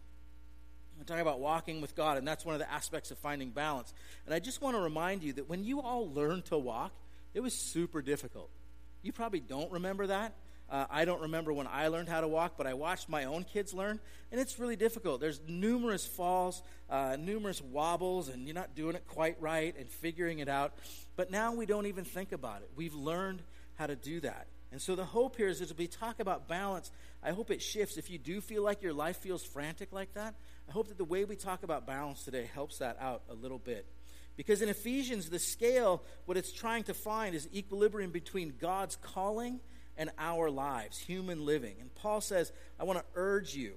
I'm 0.99 1.05
talking 1.05 1.23
about 1.23 1.38
walking 1.38 1.81
with 1.81 1.95
God, 1.95 2.19
and 2.19 2.26
that's 2.26 2.45
one 2.45 2.55
of 2.55 2.59
the 2.59 2.71
aspects 2.71 3.11
of 3.11 3.19
finding 3.19 3.50
balance. 3.50 3.93
And 4.26 4.35
I 4.35 4.40
just 4.40 4.61
want 4.61 4.76
to 4.76 4.83
remind 4.83 5.23
you 5.23 5.33
that 5.35 5.49
when 5.49 5.62
you 5.62 5.81
all 5.81 6.11
learned 6.12 6.47
to 6.47 6.59
walk, 6.59 6.93
it 7.35 7.40
was 7.40 7.55
super 7.55 8.02
difficult. 8.02 8.50
You 9.02 9.12
probably 9.12 9.40
don't 9.40 9.71
remember 9.71 10.09
that. 10.09 10.35
Uh, 10.71 10.85
I 10.90 11.07
don't 11.07 11.23
remember 11.23 11.52
when 11.52 11.67
I 11.67 11.88
learned 11.88 12.09
how 12.09 12.21
to 12.21 12.28
walk, 12.28 12.55
but 12.59 12.67
I 12.67 12.75
watched 12.75 13.09
my 13.09 13.25
own 13.25 13.45
kids 13.45 13.73
learn, 13.73 14.00
and 14.31 14.40
it's 14.40 14.59
really 14.59 14.76
difficult. 14.76 15.21
There's 15.21 15.40
numerous 15.47 16.07
falls, 16.07 16.62
uh, 16.90 17.17
numerous 17.19 17.62
wobbles, 17.62 18.28
and 18.28 18.47
you're 18.47 18.55
not 18.55 18.75
doing 18.75 18.95
it 18.95 19.07
quite 19.07 19.40
right 19.40 19.75
and 19.78 19.88
figuring 19.88 20.40
it 20.40 20.49
out. 20.49 20.75
But 21.17 21.31
now 21.31 21.55
we 21.55 21.64
don't 21.64 21.87
even 21.87 22.05
think 22.05 22.33
about 22.33 22.62
it. 22.62 22.71
We've 22.76 22.95
learned 22.95 23.40
how 23.76 23.87
to 23.87 23.97
do 23.97 24.21
that. 24.21 24.49
And 24.71 24.83
so 24.83 24.95
the 24.95 25.05
hope 25.05 25.37
here 25.37 25.49
is 25.49 25.62
as 25.62 25.75
we 25.76 25.87
talk 25.87 26.21
about 26.21 26.49
balance, 26.49 26.90
I 27.23 27.31
hope 27.31 27.50
it 27.50 27.62
shifts. 27.62 27.97
If 27.97 28.11
you 28.11 28.19
do 28.19 28.40
feel 28.43 28.62
like 28.62 28.83
your 28.83 28.93
life 28.93 29.17
feels 29.17 29.43
frantic 29.43 29.93
like 29.93 30.12
that, 30.14 30.35
I 30.68 30.72
hope 30.72 30.88
that 30.88 30.98
the 30.98 31.04
way 31.04 31.25
we 31.25 31.34
talk 31.34 31.62
about 31.62 31.87
balance 31.87 32.25
today 32.25 32.48
helps 32.52 32.78
that 32.78 32.98
out 33.00 33.22
a 33.30 33.34
little 33.34 33.58
bit. 33.58 33.87
Because 34.37 34.62
in 34.62 34.68
Ephesians, 34.68 35.30
the 35.30 35.38
scale, 35.38 36.02
what 36.26 36.37
it's 36.37 36.52
trying 36.52 36.84
to 36.84 36.94
find 36.94 37.34
is 37.34 37.48
equilibrium 37.54 38.10
between 38.10 38.54
God's 38.60 38.96
calling 38.96 39.60
and 39.96 40.10
our 40.18 40.50
lives, 40.50 40.98
human 40.98 41.44
living. 41.44 41.76
And 41.80 41.92
Paul 41.94 42.20
says, 42.20 42.52
I 42.78 42.84
want 42.84 43.00
to 43.00 43.04
urge 43.14 43.54
you, 43.54 43.75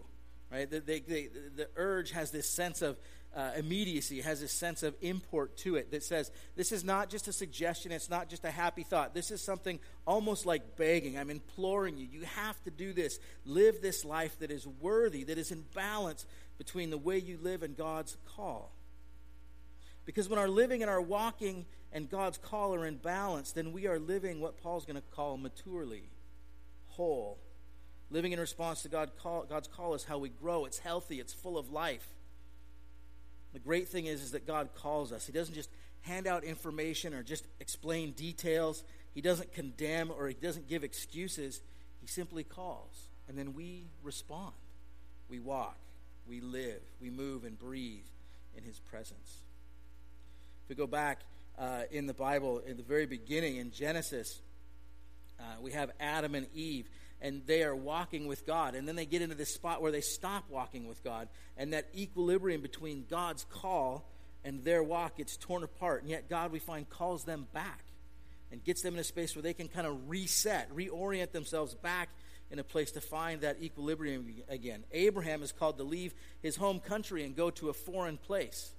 right? 0.51 0.69
The, 0.69 0.79
the, 0.79 1.67
urge 1.75 2.12
has 2.12 2.29
this 2.29 2.48
sense 2.48 2.83
of 2.83 2.98
uh, 3.36 3.51
immediacy, 3.57 4.21
has 4.21 4.41
this 4.41 4.51
sense 4.51 4.83
of 4.83 4.93
import 5.01 5.55
to 5.57 5.77
it 5.77 5.89
that 5.91 6.03
says, 6.03 6.29
this 6.55 6.71
is 6.71 6.83
not 6.83 7.10
just 7.10 7.27
a 7.27 7.33
suggestion, 7.33 7.91
it's 7.91 8.10
not 8.10 8.29
just 8.29 8.43
a 8.45 8.51
happy 8.51 8.83
thought. 8.83 9.13
This 9.15 9.31
is 9.31 9.41
something 9.41 9.79
almost 10.05 10.45
like 10.45 10.75
begging. 10.75 11.17
I'm 11.17 11.29
imploring 11.29 11.98
you. 11.98 12.07
You 12.12 12.25
have 12.25 12.62
to 12.65 12.71
do 12.71 12.93
this. 12.93 13.19
Live 13.45 13.81
this 13.81 14.03
life 14.03 14.38
that 14.39 14.51
is 14.51 14.67
worthy, 14.67 15.24
that 15.24 15.38
is 15.38 15.51
in 15.51 15.63
balance 15.74 16.25
between 16.62 16.91
the 16.91 16.98
way 16.98 17.18
you 17.18 17.39
live 17.41 17.63
and 17.63 17.75
God's 17.75 18.18
call. 18.36 18.72
Because 20.06 20.30
when 20.30 20.38
our 20.38 20.48
living 20.48 20.84
and 20.84 20.91
our 20.91 21.01
walking 21.01 21.65
and 21.91 22.08
God's 22.08 22.38
call 22.38 22.75
are 22.75 22.86
in 22.86 22.98
balance, 22.98 23.51
then 23.51 23.72
we 23.72 23.88
are 23.88 23.98
living 23.98 24.39
what 24.39 24.62
Paul's 24.62 24.86
going 24.86 24.96
to 24.96 25.01
call 25.10 25.38
maturely, 25.38 26.03
whole. 26.89 27.39
Living 28.12 28.32
in 28.32 28.39
response 28.39 28.84
to 28.84 28.89
God 28.89 29.10
call, 29.18 29.44
God's 29.50 29.68
call 29.68 29.96
is 29.96 30.03
how 30.03 30.20
we 30.20 30.30
grow. 30.30 30.65
It's 30.65 30.77
healthy, 30.77 31.20
it's 31.20 31.34
full 31.34 31.58
of 31.58 31.72
life. 31.72 32.06
The 33.53 33.60
great 33.60 33.88
thing 33.88 34.06
is, 34.06 34.22
is 34.22 34.30
that 34.34 34.46
God 34.46 34.70
calls 34.75 35.12
us. 35.12 35.25
He 35.25 35.32
doesn't 35.32 35.56
just 35.56 35.72
hand 36.01 36.27
out 36.27 36.44
information 36.44 37.15
or 37.15 37.24
just 37.24 37.48
explain 37.60 38.12
details. 38.12 38.84
He 39.15 39.22
doesn't 39.22 39.51
condemn 39.51 40.12
or 40.12 40.27
he 40.27 40.36
doesn't 40.36 40.70
give 40.70 40.84
excuses. 40.84 41.60
He 42.01 42.06
simply 42.06 42.44
calls. 42.44 43.08
And 43.27 43.36
then 43.36 43.56
we 43.56 43.86
respond. 44.03 44.53
We 45.27 45.39
walk, 45.39 45.80
we 46.32 46.40
live, 46.40 46.80
we 47.02 47.10
move 47.10 47.44
and 47.44 47.60
breathe 47.60 48.06
in 48.56 48.64
his 48.64 48.80
presence 48.80 49.42
If 50.64 50.70
we 50.70 50.76
go 50.76 50.88
back 50.88 51.20
uh, 51.60 51.82
in 51.92 52.08
the 52.08 52.14
Bible, 52.14 52.60
in 52.66 52.78
the 52.78 52.84
very 52.84 53.06
beginning, 53.06 53.58
in 53.58 53.72
Genesis, 53.72 54.40
uh, 55.38 55.44
we 55.62 55.74
have 55.74 55.92
Adam 56.00 56.34
and 56.34 56.48
Eve, 56.56 56.88
and 57.22 57.42
they 57.48 57.64
are 57.64 57.76
walking 57.76 58.28
with 58.28 58.48
God. 58.48 58.76
And 58.76 58.88
then 58.88 58.96
they 58.96 59.06
get 59.06 59.22
into 59.22 59.36
this 59.36 59.54
spot 59.54 59.82
where 59.82 59.92
they 59.92 60.00
stop 60.00 60.46
walking 60.50 60.88
with 60.88 61.04
God, 61.04 61.28
and 61.58 61.74
that 61.74 61.90
equilibrium 61.94 62.62
between 62.62 63.04
God's 63.10 63.46
call 63.52 64.10
and 64.46 64.64
their 64.64 64.82
walk 64.82 65.18
gets 65.18 65.36
torn 65.36 65.64
apart. 65.64 66.02
And 66.02 66.10
yet, 66.10 66.30
God, 66.30 66.54
we 66.54 66.60
find, 66.60 66.90
calls 66.90 67.26
them 67.26 67.46
back 67.52 67.84
and 68.54 68.64
gets 68.64 68.82
them 68.84 68.94
in 68.94 69.02
a 69.02 69.04
space 69.04 69.36
where 69.36 69.44
they 69.44 69.54
can 69.54 69.68
kind 69.68 69.86
of 69.86 70.10
reset, 70.10 70.74
reorient 70.74 71.34
themselves 71.34 71.74
back 71.74 72.08
in 72.51 72.60
a 72.60 72.63
place 72.63 72.91
to 72.91 73.01
find 73.01 73.41
that 73.41 73.58
equilibrium 73.62 74.25
again. 74.50 74.84
Abraham 74.91 75.41
is 75.41 75.51
called 75.51 75.77
to 75.77 75.84
leave 75.84 76.13
his 76.41 76.58
home 76.58 76.79
country 76.79 77.24
and 77.24 77.36
go 77.36 77.50
to 77.51 77.70
a 77.70 77.74
foreign 77.74 78.17
place. 78.17 78.72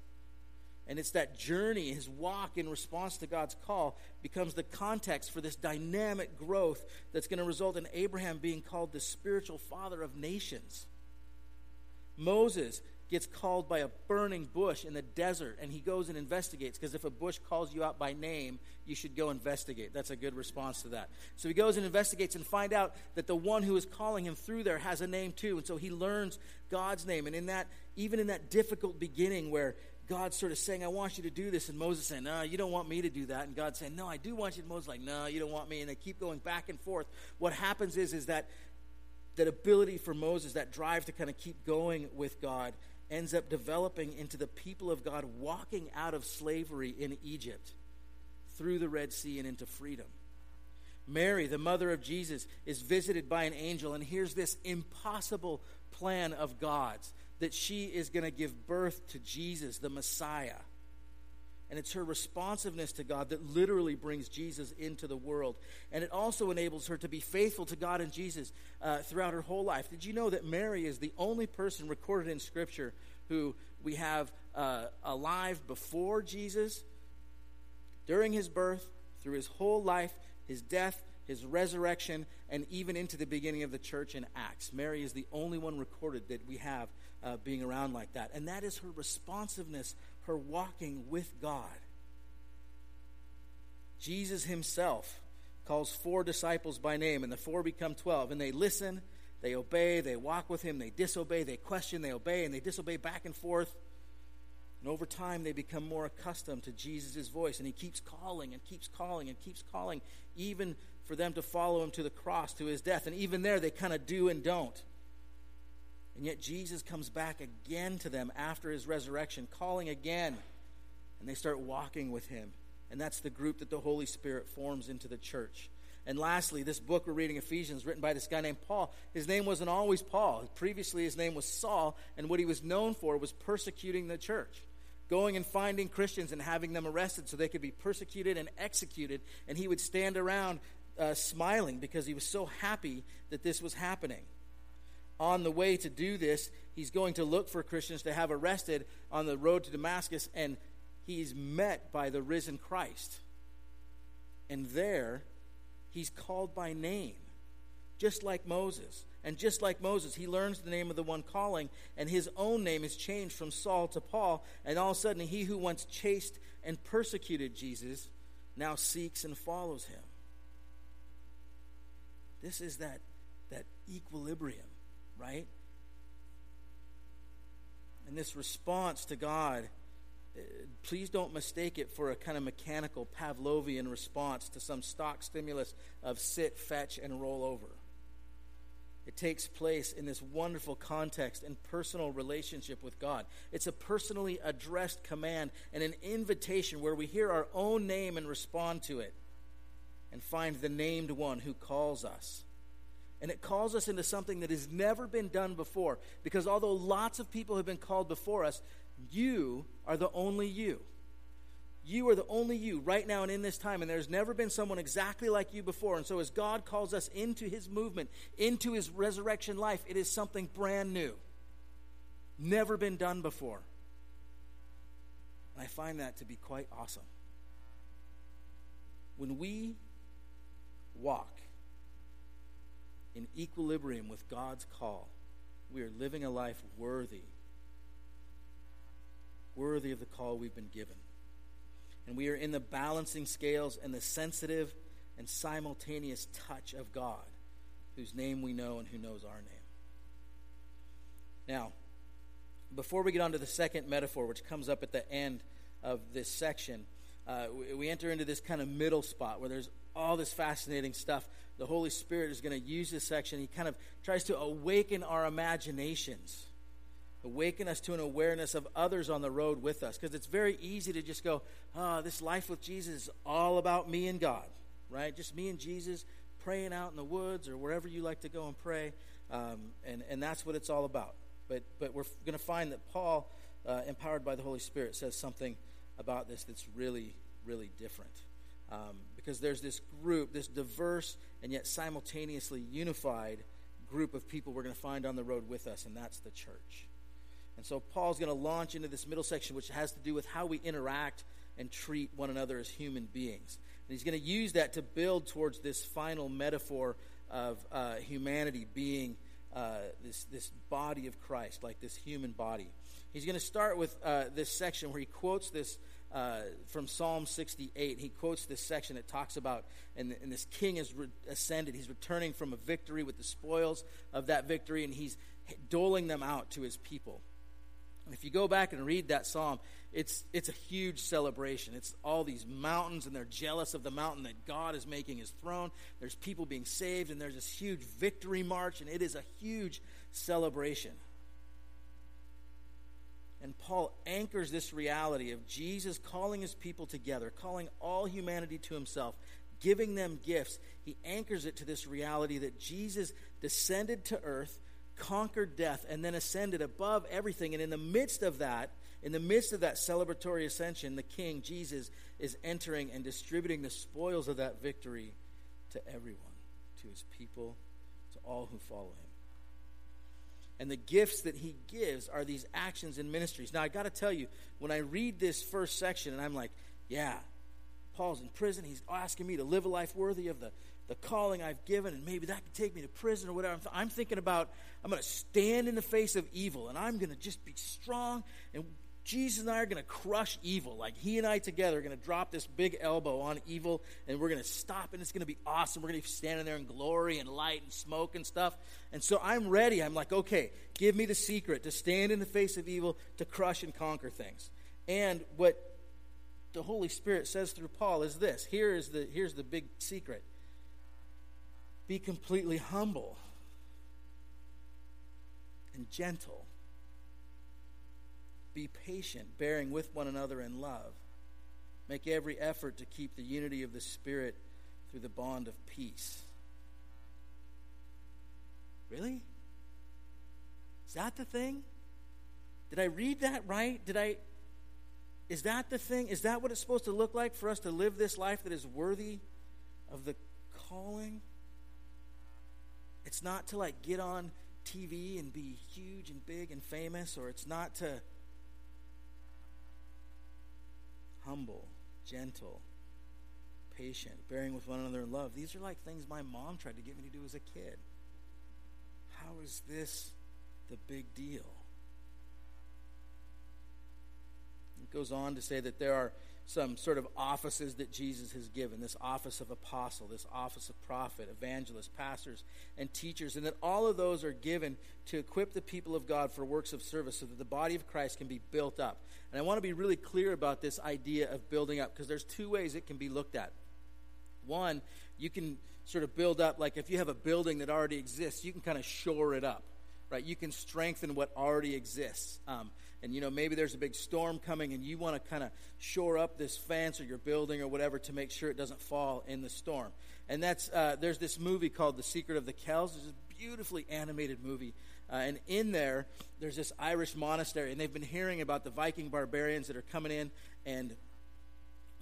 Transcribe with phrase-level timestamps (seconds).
[0.87, 5.41] And it's that journey, his walk in response to God's call, becomes the context for
[5.41, 10.17] this dynamic growth that's going to result in Abraham being called the spiritual father of
[10.17, 10.87] nations.
[12.17, 16.79] Moses gets called by a burning bush in the desert, and he goes and investigates,
[16.79, 19.93] because if a bush calls you out by name, you should go investigate.
[19.93, 21.11] That's a good response to that.
[21.37, 24.35] So he goes and investigates and find out that the one who is calling him
[24.35, 26.39] through there has a name too, and so he learns
[26.71, 27.27] God's name.
[27.27, 29.77] And in that, even in that difficult beginning where
[30.09, 32.57] God's sort of saying, I want you to do this, and Moses saying, No, you
[32.57, 33.47] don't want me to do that.
[33.47, 34.63] And God saying, No, I do want you.
[34.63, 35.83] And Moses like, No, you don't want me.
[35.83, 37.07] And they keep going back and forth.
[37.39, 38.49] What happens is, is that
[39.37, 42.75] that ability for Moses, that drive to kind of keep going with God,
[43.13, 47.71] ends up developing into the people of God walking out of slavery in Egypt
[48.57, 50.07] through the Red Sea and into freedom.
[51.07, 56.33] Mary, the mother of Jesus, is visited by an angel, and here's this impossible plan
[56.33, 60.61] of God's that she is going to give birth to Jesus, the Messiah.
[61.73, 65.57] And it's her responsiveness to God that literally brings Jesus into the world.
[65.91, 68.53] And it also enables her to be faithful to God and Jesus
[68.83, 69.89] uh, throughout her whole life.
[69.89, 72.93] Did you know that Mary is the only person recorded in Scripture
[73.31, 76.85] who we have uh, alive before Jesus,
[78.07, 78.87] during his birth,
[79.23, 80.13] through his whole life,
[80.47, 84.75] his death, his resurrection, and even into the beginning of the church in Acts?
[84.75, 86.89] Mary is the only one recorded that we have
[87.25, 88.31] uh, being around like that.
[88.35, 91.65] And that is her responsiveness, her walking with God.
[93.99, 95.21] Jesus himself
[95.67, 98.33] calls four disciples by name, and the four become 12.
[98.33, 99.01] And they listen,
[99.41, 102.97] they obey, they walk with him, they disobey, they question, they obey, and they disobey
[102.97, 103.75] back and forth.
[104.81, 107.59] And over time, they become more accustomed to Jesus' voice.
[107.59, 110.01] And he keeps calling and keeps calling and keeps calling,
[110.35, 110.75] even
[111.05, 113.07] for them to follow him to the cross, to his death.
[113.07, 114.83] And even there, they kind of do and don't.
[116.23, 120.39] And yet Jesus comes back again to them after his resurrection, calling again.
[121.19, 122.53] And they start walking with him.
[122.93, 125.69] And that's the group that the Holy Spirit forms into the church.
[126.07, 128.95] And lastly, this book we're reading, Ephesians, written by this guy named Paul.
[129.13, 130.49] His name wasn't always Paul.
[130.55, 134.63] Previously, his name was Saul, and what he was known for was persecuting the church,
[135.11, 139.23] going and finding Christians and having them arrested so they could be persecuted and executed.
[139.49, 140.61] And he would stand around
[140.97, 144.23] uh, smiling because he was so happy that this was happening
[145.23, 148.85] on the way to do this, he's going to look for Christians to have arrested
[149.13, 150.57] on the road to Damascus, and
[151.07, 153.21] he's met by the risen Christ.
[154.51, 155.23] And there,
[155.93, 157.15] he's called by name,
[157.99, 159.05] just like Moses.
[159.23, 162.65] And just like Moses, he learns the name of the one calling, and his own
[162.65, 164.45] name is changed from Saul to Paul.
[164.65, 168.11] And all of a sudden, he who once chased and persecuted Jesus
[168.57, 170.03] now seeks and follows him.
[172.43, 172.99] This is that,
[173.51, 174.72] that equilibrium
[175.19, 175.47] right?
[178.07, 179.69] And this response to God,
[180.37, 180.41] uh,
[180.83, 185.75] please don't mistake it for a kind of mechanical Pavlovian response to some stock stimulus
[186.03, 187.69] of sit, fetch, and roll over.
[189.07, 193.27] It takes place in this wonderful context and personal relationship with God.
[193.51, 198.29] It's a personally addressed command and an invitation where we hear our own name and
[198.29, 199.13] respond to it
[200.13, 202.45] and find the named one who calls us.
[203.23, 206.01] And it calls us into something that has never been done before.
[206.25, 208.61] Because although lots of people have been called before us,
[209.11, 210.81] you are the only you.
[211.85, 214.51] You are the only you right now and in this time, and there's never been
[214.51, 215.97] someone exactly like you before.
[215.97, 220.11] And so, as God calls us into his movement, into his resurrection life, it is
[220.11, 221.15] something brand new,
[222.39, 223.63] never been done before.
[225.55, 227.03] And I find that to be quite awesome.
[229.17, 229.75] When we
[230.95, 231.33] walk
[233.15, 235.09] in equilibrium with God's call,
[235.73, 237.23] we are living a life worthy,
[239.55, 240.97] worthy of the call we've been given.
[242.07, 244.75] And we are in the balancing scales and the sensitive
[245.19, 247.25] and simultaneous touch of God,
[247.97, 249.63] whose name we know and who knows our name.
[251.49, 251.73] Now,
[252.75, 255.41] before we get on to the second metaphor, which comes up at the end
[255.83, 256.87] of this section,
[257.29, 260.93] uh, we, we enter into this kind of middle spot where there's all this fascinating
[260.93, 261.27] stuff.
[261.59, 263.39] The Holy Spirit is going to use this section.
[263.39, 266.47] He kind of tries to awaken our imaginations
[267.25, 269.97] awaken us to an awareness of others on the road with us.
[269.97, 271.43] Because it's very easy to just go,
[271.77, 274.45] oh, this life with Jesus is all about me and God,
[274.91, 275.17] right?
[275.17, 276.05] Just me and Jesus
[276.45, 278.93] praying out in the woods or wherever you like to go and pray.
[279.31, 281.15] Um, and, and that's what it's all about.
[281.49, 283.31] But, but we're going to find that Paul,
[283.67, 285.57] uh, empowered by the Holy Spirit, says something
[285.99, 287.15] about this that's really,
[287.47, 288.11] really different.
[288.71, 293.39] Um, because there's this group, this diverse and yet simultaneously unified
[293.91, 296.31] group of people we're going to find on the road with us, and that's the
[296.31, 296.87] church.
[297.57, 300.27] And so Paul's going to launch into this middle section, which has to do with
[300.27, 301.25] how we interact
[301.59, 303.59] and treat one another as human beings.
[303.87, 306.97] And he's going to use that to build towards this final metaphor
[307.31, 309.17] of uh, humanity being
[309.55, 312.69] uh, this, this body of Christ, like this human body.
[313.13, 315.77] He's going to start with uh, this section where he quotes this
[316.13, 317.99] uh, from Psalm 68.
[317.99, 319.65] He quotes this section that talks about,
[319.97, 321.75] and, and this king has re- ascended.
[321.75, 325.17] He's returning from a victory with the spoils of that victory, and he's
[325.71, 327.21] doling them out to his people.
[328.07, 329.61] And If you go back and read that psalm,
[329.93, 331.75] it's, it's a huge celebration.
[331.75, 335.31] It's all these mountains, and they're jealous of the mountain that God is making his
[335.43, 335.71] throne.
[336.01, 339.81] There's people being saved, and there's this huge victory march, and it is a huge
[340.11, 340.93] celebration.
[343.43, 348.75] And Paul anchors this reality of Jesus calling his people together, calling all humanity to
[348.75, 349.17] himself,
[349.61, 350.59] giving them gifts.
[350.85, 354.59] He anchors it to this reality that Jesus descended to earth
[354.97, 357.55] conquered death, and then ascended above everything.
[357.55, 358.71] And in the midst of that,
[359.03, 363.71] in the midst of that celebratory ascension, the King, Jesus, is entering and distributing the
[363.71, 365.13] spoils of that victory
[365.73, 366.23] to everyone,
[366.83, 367.57] to his people,
[368.13, 369.12] to all who follow him.
[370.63, 373.53] And the gifts that he gives are these actions and ministries.
[373.53, 374.29] Now, I got to tell you,
[374.61, 376.53] when I read this first section, and I'm like,
[376.89, 377.17] yeah,
[377.97, 378.63] Paul's in prison.
[378.65, 380.53] He's asking me to live a life worthy of the
[380.87, 383.59] the calling I've given, and maybe that could take me to prison or whatever.
[383.73, 384.51] I'm, thinking about
[384.85, 387.55] I'm going to stand in the face of evil, and I'm going to just be
[387.57, 388.23] strong.
[388.55, 388.65] And
[389.05, 390.77] Jesus and I are going to crush evil.
[390.77, 394.21] Like he and I together are going to drop this big elbow on evil, and
[394.21, 395.83] we're going to stop, and it's going to be awesome.
[395.83, 398.57] We're going to be standing there in glory and light and smoke and stuff.
[398.93, 399.83] And so I'm ready.
[399.83, 403.25] I'm like, okay, give me the secret to stand in the face of evil, to
[403.25, 404.51] crush and conquer things.
[404.87, 405.57] And what
[406.53, 408.45] the Holy Spirit says through Paul is this.
[408.45, 410.23] Here is the here's the big secret
[411.89, 413.17] be completely humble
[415.75, 416.42] and gentle.
[418.55, 420.93] Be patient, bearing with one another in love.
[421.89, 424.35] Make every effort to keep the unity of the Spirit
[424.91, 426.23] through the bond of peace.
[428.91, 429.21] Really?
[430.87, 431.63] Is that the thing?
[432.69, 433.85] Did I read that right?
[433.85, 434.17] Did I
[435.29, 436.09] Is that the thing?
[436.09, 438.53] Is that what it's supposed to look like for us to live this life that
[438.53, 439.21] is worthy
[439.91, 440.15] of the
[440.69, 441.23] calling?
[443.07, 444.31] It's not to like get on
[444.65, 448.01] TV and be huge and big and famous, or it's not to
[451.25, 451.69] humble,
[452.07, 452.61] gentle,
[453.77, 455.35] patient, bearing with one another in love.
[455.35, 457.79] These are like things my mom tried to get me to do as a kid.
[459.25, 460.11] How is this
[460.71, 461.55] the big deal?
[464.83, 466.13] It goes on to say that there are
[466.47, 470.81] some sort of offices that Jesus has given this office of apostle, this office of
[470.87, 472.45] prophet, evangelist, pastors,
[472.77, 474.77] and teachers, and that all of those are given
[475.07, 477.87] to equip the people of God for works of service so that the body of
[477.87, 478.99] Christ can be built up.
[479.33, 482.25] And I want to be really clear about this idea of building up because there's
[482.25, 483.53] two ways it can be looked at.
[484.47, 484.83] One,
[485.19, 488.45] you can sort of build up, like if you have a building that already exists,
[488.45, 489.63] you can kind of shore it up,
[490.11, 490.23] right?
[490.23, 492.39] You can strengthen what already exists.
[492.47, 492.71] Um,
[493.03, 495.51] and you know maybe there's a big storm coming and you want to kind of
[495.79, 499.25] shore up this fence or your building or whatever to make sure it doesn't fall
[499.27, 499.93] in the storm.
[500.29, 502.97] And that's uh, there's this movie called the secret of the kells.
[502.97, 504.75] It's a beautifully animated movie.
[505.13, 506.07] Uh, and in there
[506.41, 510.13] there's this irish monastery and they've been hearing about the viking barbarians that are coming
[510.13, 510.31] in
[510.65, 510.95] and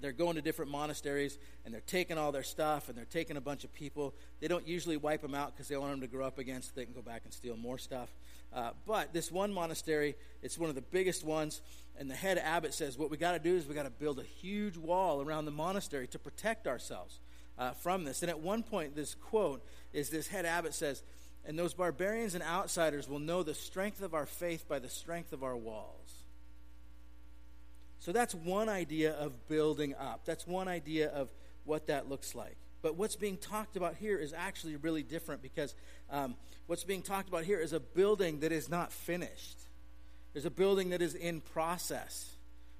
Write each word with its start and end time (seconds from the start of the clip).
they're 0.01 0.13
going 0.13 0.37
to 0.37 0.43
different 0.43 0.71
monasteries 0.71 1.39
and 1.65 1.73
they're 1.73 1.83
taking 1.87 2.19
all 2.19 2.33
their 2.33 2.43
stuff 2.43 2.89
and 2.89 2.97
they're 2.97 3.05
taking 3.05 3.37
a 3.37 3.41
bunch 3.41 3.65
of 3.65 3.73
people. 3.73 4.15
They 4.41 4.49
don't 4.49 4.67
usually 4.67 4.97
wipe 4.97 5.23
them 5.23 5.35
out 5.35 5.55
because 5.55 5.69
they 5.69 5.77
want 5.77 5.93
them 5.93 6.01
to 6.01 6.07
grow 6.07 6.27
up 6.27 6.39
again 6.39 6.63
so 6.63 6.71
they 6.75 6.85
can 6.85 6.95
go 6.95 7.03
back 7.03 7.23
and 7.25 7.33
steal 7.33 7.57
more 7.57 7.79
stuff. 7.79 8.11
Uh, 8.53 8.71
but 8.87 9.13
this 9.13 9.31
one 9.31 9.53
monastery, 9.53 10.17
it's 10.43 10.59
one 10.59 10.69
of 10.69 10.75
the 10.75 10.83
biggest 10.83 11.25
ones, 11.25 11.61
and 11.99 12.11
the 12.11 12.15
head 12.15 12.39
abbot 12.39 12.75
says, 12.75 12.99
What 12.99 13.11
we 13.11 13.17
got 13.17 13.33
to 13.33 13.39
do 13.39 13.57
is 13.57 13.67
we 13.67 13.75
got 13.75 13.85
to 13.85 13.91
build 13.91 14.19
a 14.19 14.25
huge 14.25 14.77
wall 14.77 15.23
around 15.23 15.45
the 15.45 15.51
monastery 15.53 16.09
to 16.09 16.19
protect 16.19 16.67
ourselves 16.67 17.21
uh, 17.59 17.73
from 17.73 18.05
this. 18.05 18.23
And 18.23 18.31
at 18.31 18.41
one 18.41 18.63
point, 18.63 18.97
this 18.97 19.15
quote 19.15 19.63
is 19.93 20.11
this 20.11 20.27
head 20.27 20.47
abbot 20.47 20.75
says, 20.75 21.03
And 21.45 21.59
those 21.59 21.75
barbarians 21.75 22.35
and 22.35 22.43
outsiders 22.43 23.09
will 23.09 23.19
know 23.19 23.43
the 23.43 23.55
strength 23.55 24.03
of 24.03 24.15
our 24.15 24.27
faith 24.27 24.67
by 24.69 24.79
the 24.79 24.89
strength 24.89 25.33
of 25.33 25.45
our 25.45 25.57
walls. 25.57 26.20
So 28.01 28.13
that's 28.13 28.35
one 28.35 28.69
idea 28.69 29.13
of 29.13 29.49
building 29.49 29.95
up. 29.95 30.23
That's 30.25 30.47
one 30.47 30.69
idea 30.69 31.11
of 31.11 31.31
what 31.65 31.87
that 31.87 32.09
looks 32.09 32.35
like. 32.35 32.57
But 32.83 32.97
what's 32.97 33.15
being 33.15 33.37
talked 33.37 33.77
about 33.77 33.97
here 33.97 34.17
is 34.17 34.33
actually 34.33 34.77
really 34.77 35.03
different 35.03 35.43
because 35.43 35.75
um, 36.11 36.35
what's 36.67 36.83
being 36.85 37.03
talked 37.03 37.29
about 37.29 37.45
here 37.45 37.61
is 37.61 37.75
a 37.75 37.81
building 37.81 38.41
that 38.41 38.53
is 38.53 38.71
not 38.71 38.91
finished. 38.91 39.59
There's 40.33 40.47
a 40.47 40.51
building 40.51 40.91
that 40.91 41.03
is 41.03 41.15
in 41.15 41.43
process, 41.43 42.37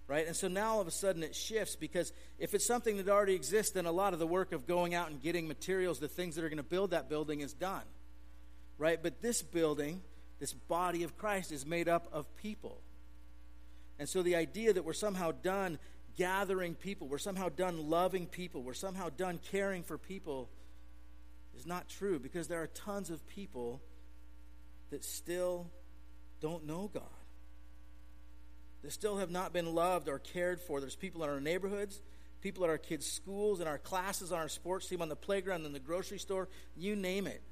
right? 0.07 0.27
And 0.27 0.35
so 0.35 0.49
now 0.49 0.71
all 0.75 0.81
of 0.81 0.87
a 0.87 0.93
sudden 0.93 1.23
it 1.23 1.35
shifts 1.35 1.77
because 1.77 2.15
if 2.39 2.55
it's 2.55 2.67
something 2.67 2.97
that 2.97 3.09
already 3.09 3.35
exists, 3.35 3.73
then 3.73 3.85
a 3.85 3.93
lot 3.93 4.15
of 4.15 4.21
the 4.21 4.27
work 4.27 4.53
of 4.53 4.67
going 4.67 4.95
out 4.95 5.11
and 5.11 5.21
getting 5.21 5.47
materials, 5.47 5.99
the 5.99 6.09
things 6.09 6.37
that 6.37 6.45
are 6.45 6.49
going 6.49 6.57
to 6.57 6.63
build 6.63 6.93
that 6.93 7.11
building, 7.11 7.41
is 7.41 7.53
done, 7.53 7.83
right? 8.79 9.03
But 9.03 9.21
this 9.21 9.43
building, 9.43 10.01
this 10.39 10.55
body 10.55 11.03
of 11.03 11.19
Christ, 11.19 11.53
is 11.53 11.67
made 11.67 11.89
up 11.89 12.09
of 12.11 12.35
people. 12.37 12.81
And 14.01 14.09
so 14.09 14.23
the 14.23 14.35
idea 14.35 14.73
that 14.73 14.83
we're 14.83 14.95
somehow 14.95 15.31
done 15.31 15.79
gathering 16.17 16.75
people, 16.75 17.07
we're 17.07 17.19
somehow 17.19 17.51
done 17.51 17.91
loving 17.91 18.27
people, 18.27 18.63
we're 18.63 18.73
somehow 18.73 19.11
done 19.11 19.39
caring 19.53 19.83
for 19.83 19.99
people 19.99 20.49
is 21.55 21.67
not 21.67 21.87
true 21.87 22.19
because 22.19 22.49
there 22.49 22.63
are 22.63 22.67
tons 22.69 23.11
of 23.11 23.25
people 23.27 23.83
that 24.89 25.05
still 25.05 25.71
don't 26.41 26.67
know 26.67 26.91
God. 26.93 27.03
That 28.81 28.93
still 28.93 29.19
have 29.19 29.31
not 29.31 29.53
been 29.53 29.75
loved 29.75 30.09
or 30.09 30.19
cared 30.19 30.63
for. 30.63 30.81
There's 30.81 30.97
people 30.97 31.23
in 31.23 31.29
our 31.29 31.41
neighborhoods, 31.41 32.01
people 32.41 32.65
at 32.65 32.71
our 32.71 32.79
kids' 32.79 33.05
schools, 33.05 33.61
in 33.61 33.69
our 33.69 33.77
classes, 33.77 34.33
on 34.33 34.39
our 34.39 34.49
sports 34.49 34.89
team, 34.89 35.03
on 35.03 35.11
the 35.11 35.17
playground, 35.17 35.67
in 35.67 35.75
the 35.75 35.79
grocery 35.79 36.19
store, 36.19 36.49
you 36.75 36.97
name 36.97 37.27
it. 37.27 37.43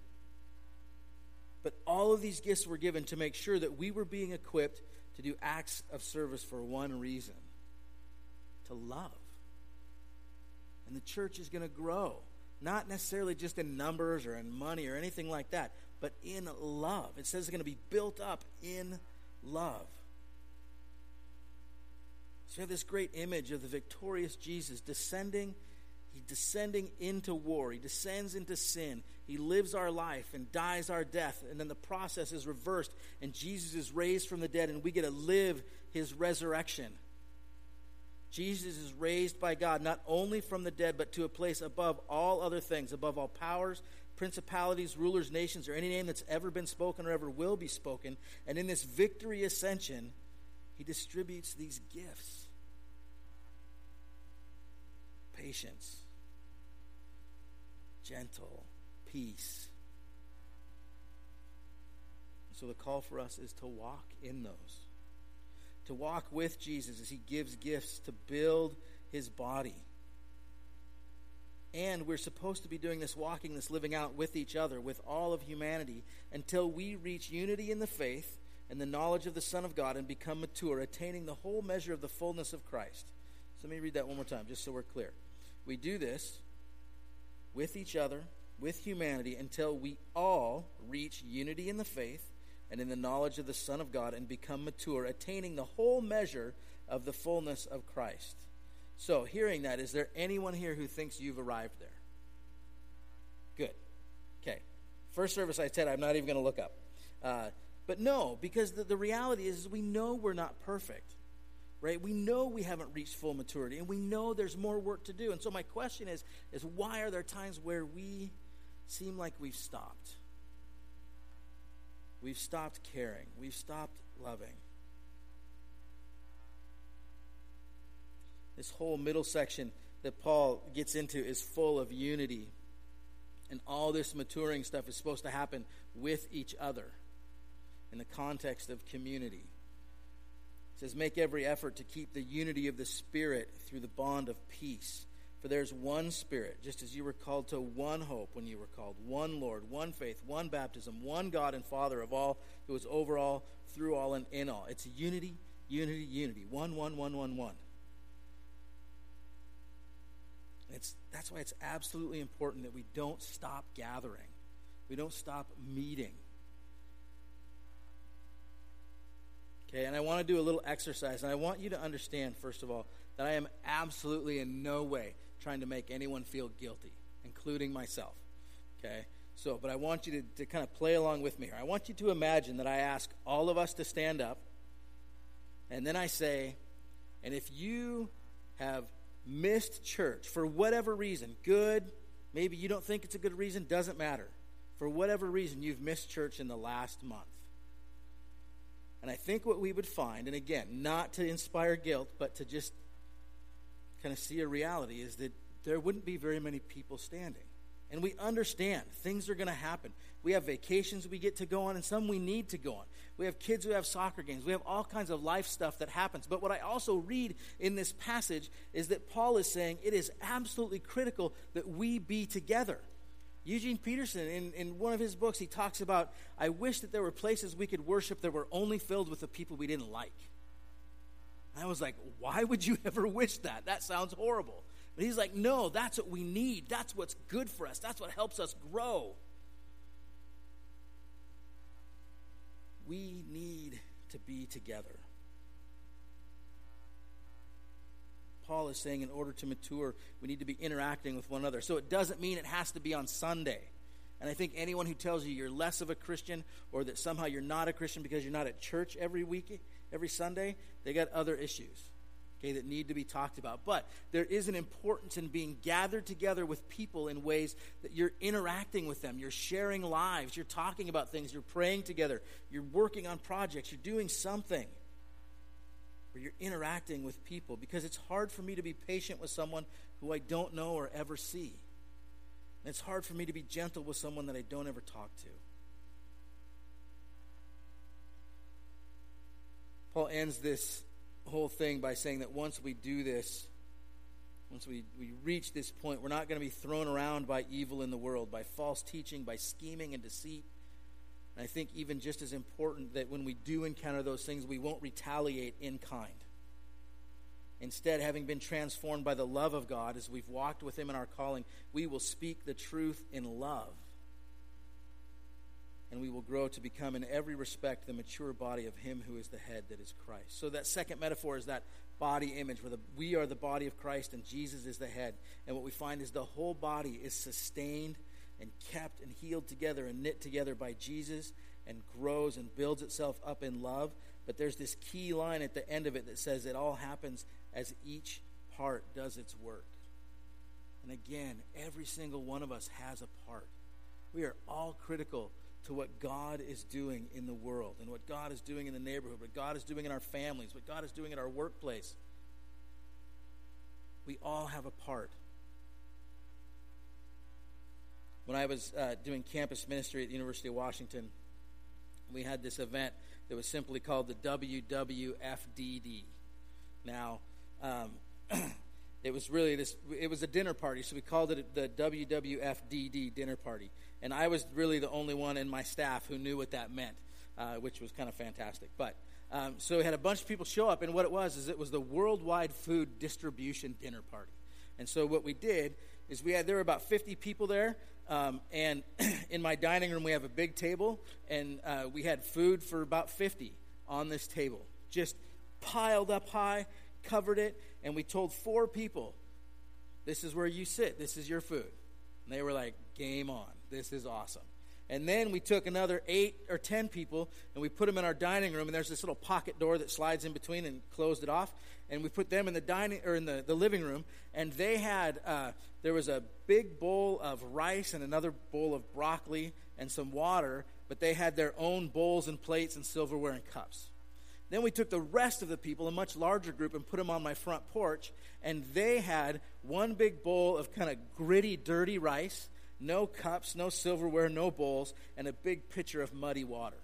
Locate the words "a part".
343.03-343.49, 354.65-355.11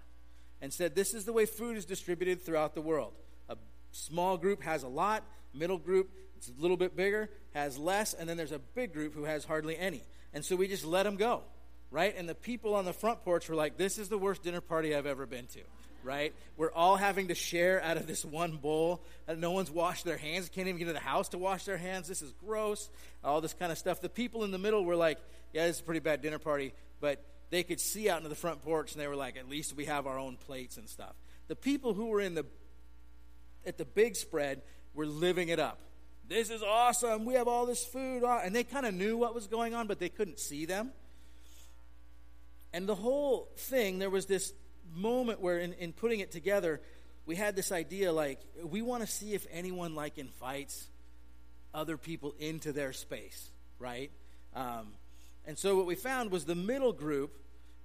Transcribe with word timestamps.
And 0.61 0.73
said, 0.73 0.95
This 0.95 1.13
is 1.13 1.25
the 1.25 1.33
way 1.33 1.45
food 1.45 1.77
is 1.77 1.85
distributed 1.85 2.41
throughout 2.41 2.75
the 2.75 2.81
world. 2.81 3.13
A 3.49 3.57
small 3.91 4.37
group 4.37 4.63
has 4.63 4.83
a 4.83 4.87
lot, 4.87 5.23
middle 5.53 5.77
group, 5.77 6.09
it's 6.37 6.49
a 6.49 6.61
little 6.61 6.77
bit 6.77 6.95
bigger, 6.95 7.29
has 7.53 7.77
less, 7.77 8.13
and 8.13 8.27
then 8.27 8.37
there's 8.37 8.51
a 8.51 8.59
big 8.59 8.93
group 8.93 9.13
who 9.13 9.23
has 9.23 9.45
hardly 9.45 9.77
any. 9.77 10.03
And 10.33 10.43
so 10.43 10.55
we 10.55 10.67
just 10.67 10.85
let 10.85 11.03
them 11.03 11.15
go, 11.15 11.43
right? 11.91 12.13
And 12.17 12.27
the 12.27 12.35
people 12.35 12.75
on 12.75 12.85
the 12.85 12.93
front 12.93 13.23
porch 13.23 13.47
were 13.47 13.55
like, 13.55 13.77
This 13.77 13.97
is 13.97 14.09
the 14.09 14.17
worst 14.17 14.43
dinner 14.43 14.61
party 14.61 14.95
I've 14.95 15.05
ever 15.05 15.25
been 15.25 15.47
to 15.47 15.61
right? 16.05 16.33
We're 16.55 16.71
all 16.71 16.95
having 16.95 17.29
to 17.29 17.35
share 17.35 17.81
out 17.81 17.97
of 17.97 18.07
this 18.07 18.23
one 18.23 18.57
bowl. 18.57 19.01
No 19.37 19.51
one's 19.51 19.71
washed 19.71 20.05
their 20.05 20.17
hands, 20.17 20.49
can't 20.49 20.67
even 20.67 20.77
get 20.77 20.85
to 20.85 20.93
the 20.93 20.99
house 20.99 21.29
to 21.29 21.37
wash 21.37 21.65
their 21.65 21.77
hands. 21.77 22.07
This 22.07 22.21
is 22.21 22.31
gross. 22.45 22.89
All 23.23 23.41
this 23.41 23.53
kind 23.53 23.71
of 23.71 23.77
stuff. 23.77 24.01
The 24.01 24.09
people 24.09 24.43
in 24.43 24.51
the 24.51 24.59
middle 24.59 24.85
were 24.85 24.95
like, 24.95 25.17
yeah, 25.55 25.65
is 25.67 25.79
a 25.79 25.83
pretty 25.83 26.01
bad 26.01 26.21
dinner 26.21 26.37
party, 26.37 26.73
but 26.99 27.23
they 27.49 27.63
could 27.63 27.79
see 27.79 28.09
out 28.09 28.17
into 28.17 28.27
the 28.27 28.35
front 28.35 28.61
porch 28.61 28.91
and 28.91 29.01
they 29.01 29.07
were 29.07 29.15
like, 29.15 29.37
at 29.37 29.47
least 29.47 29.75
we 29.75 29.85
have 29.85 30.05
our 30.05 30.19
own 30.19 30.35
plates 30.35 30.75
and 30.75 30.89
stuff. 30.89 31.13
The 31.47 31.55
people 31.55 31.93
who 31.93 32.07
were 32.07 32.19
in 32.19 32.35
the 32.35 32.45
at 33.65 33.77
the 33.77 33.85
big 33.85 34.17
spread 34.17 34.61
were 34.93 35.05
living 35.05 35.47
it 35.49 35.59
up. 35.59 35.79
This 36.27 36.49
is 36.49 36.61
awesome. 36.61 37.23
We 37.23 37.35
have 37.35 37.47
all 37.47 37.65
this 37.65 37.85
food. 37.85 38.23
And 38.23 38.53
they 38.53 38.63
kind 38.63 38.85
of 38.85 38.93
knew 38.93 39.15
what 39.17 39.33
was 39.33 39.47
going 39.47 39.73
on, 39.73 39.87
but 39.87 39.97
they 39.97 40.09
couldn't 40.09 40.39
see 40.39 40.65
them. 40.65 40.91
And 42.73 42.87
the 42.87 42.95
whole 42.95 43.49
thing, 43.55 43.99
there 43.99 44.09
was 44.09 44.25
this 44.25 44.51
moment 44.93 45.39
where, 45.39 45.59
in, 45.59 45.73
in 45.73 45.93
putting 45.93 46.19
it 46.19 46.31
together, 46.31 46.81
we 47.25 47.35
had 47.35 47.55
this 47.55 47.71
idea 47.71 48.11
like, 48.11 48.39
we 48.61 48.81
want 48.81 49.01
to 49.01 49.07
see 49.07 49.33
if 49.33 49.47
anyone 49.51 49.95
like 49.95 50.17
invites 50.17 50.87
other 51.73 51.97
people 51.97 52.35
into 52.39 52.73
their 52.73 52.91
space, 52.91 53.49
right? 53.79 54.11
Um, 54.53 54.87
and 55.47 55.57
so 55.57 55.75
what 55.75 55.85
we 55.85 55.95
found 55.95 56.31
was 56.31 56.45
the 56.45 56.55
middle 56.55 56.93
group 56.93 57.37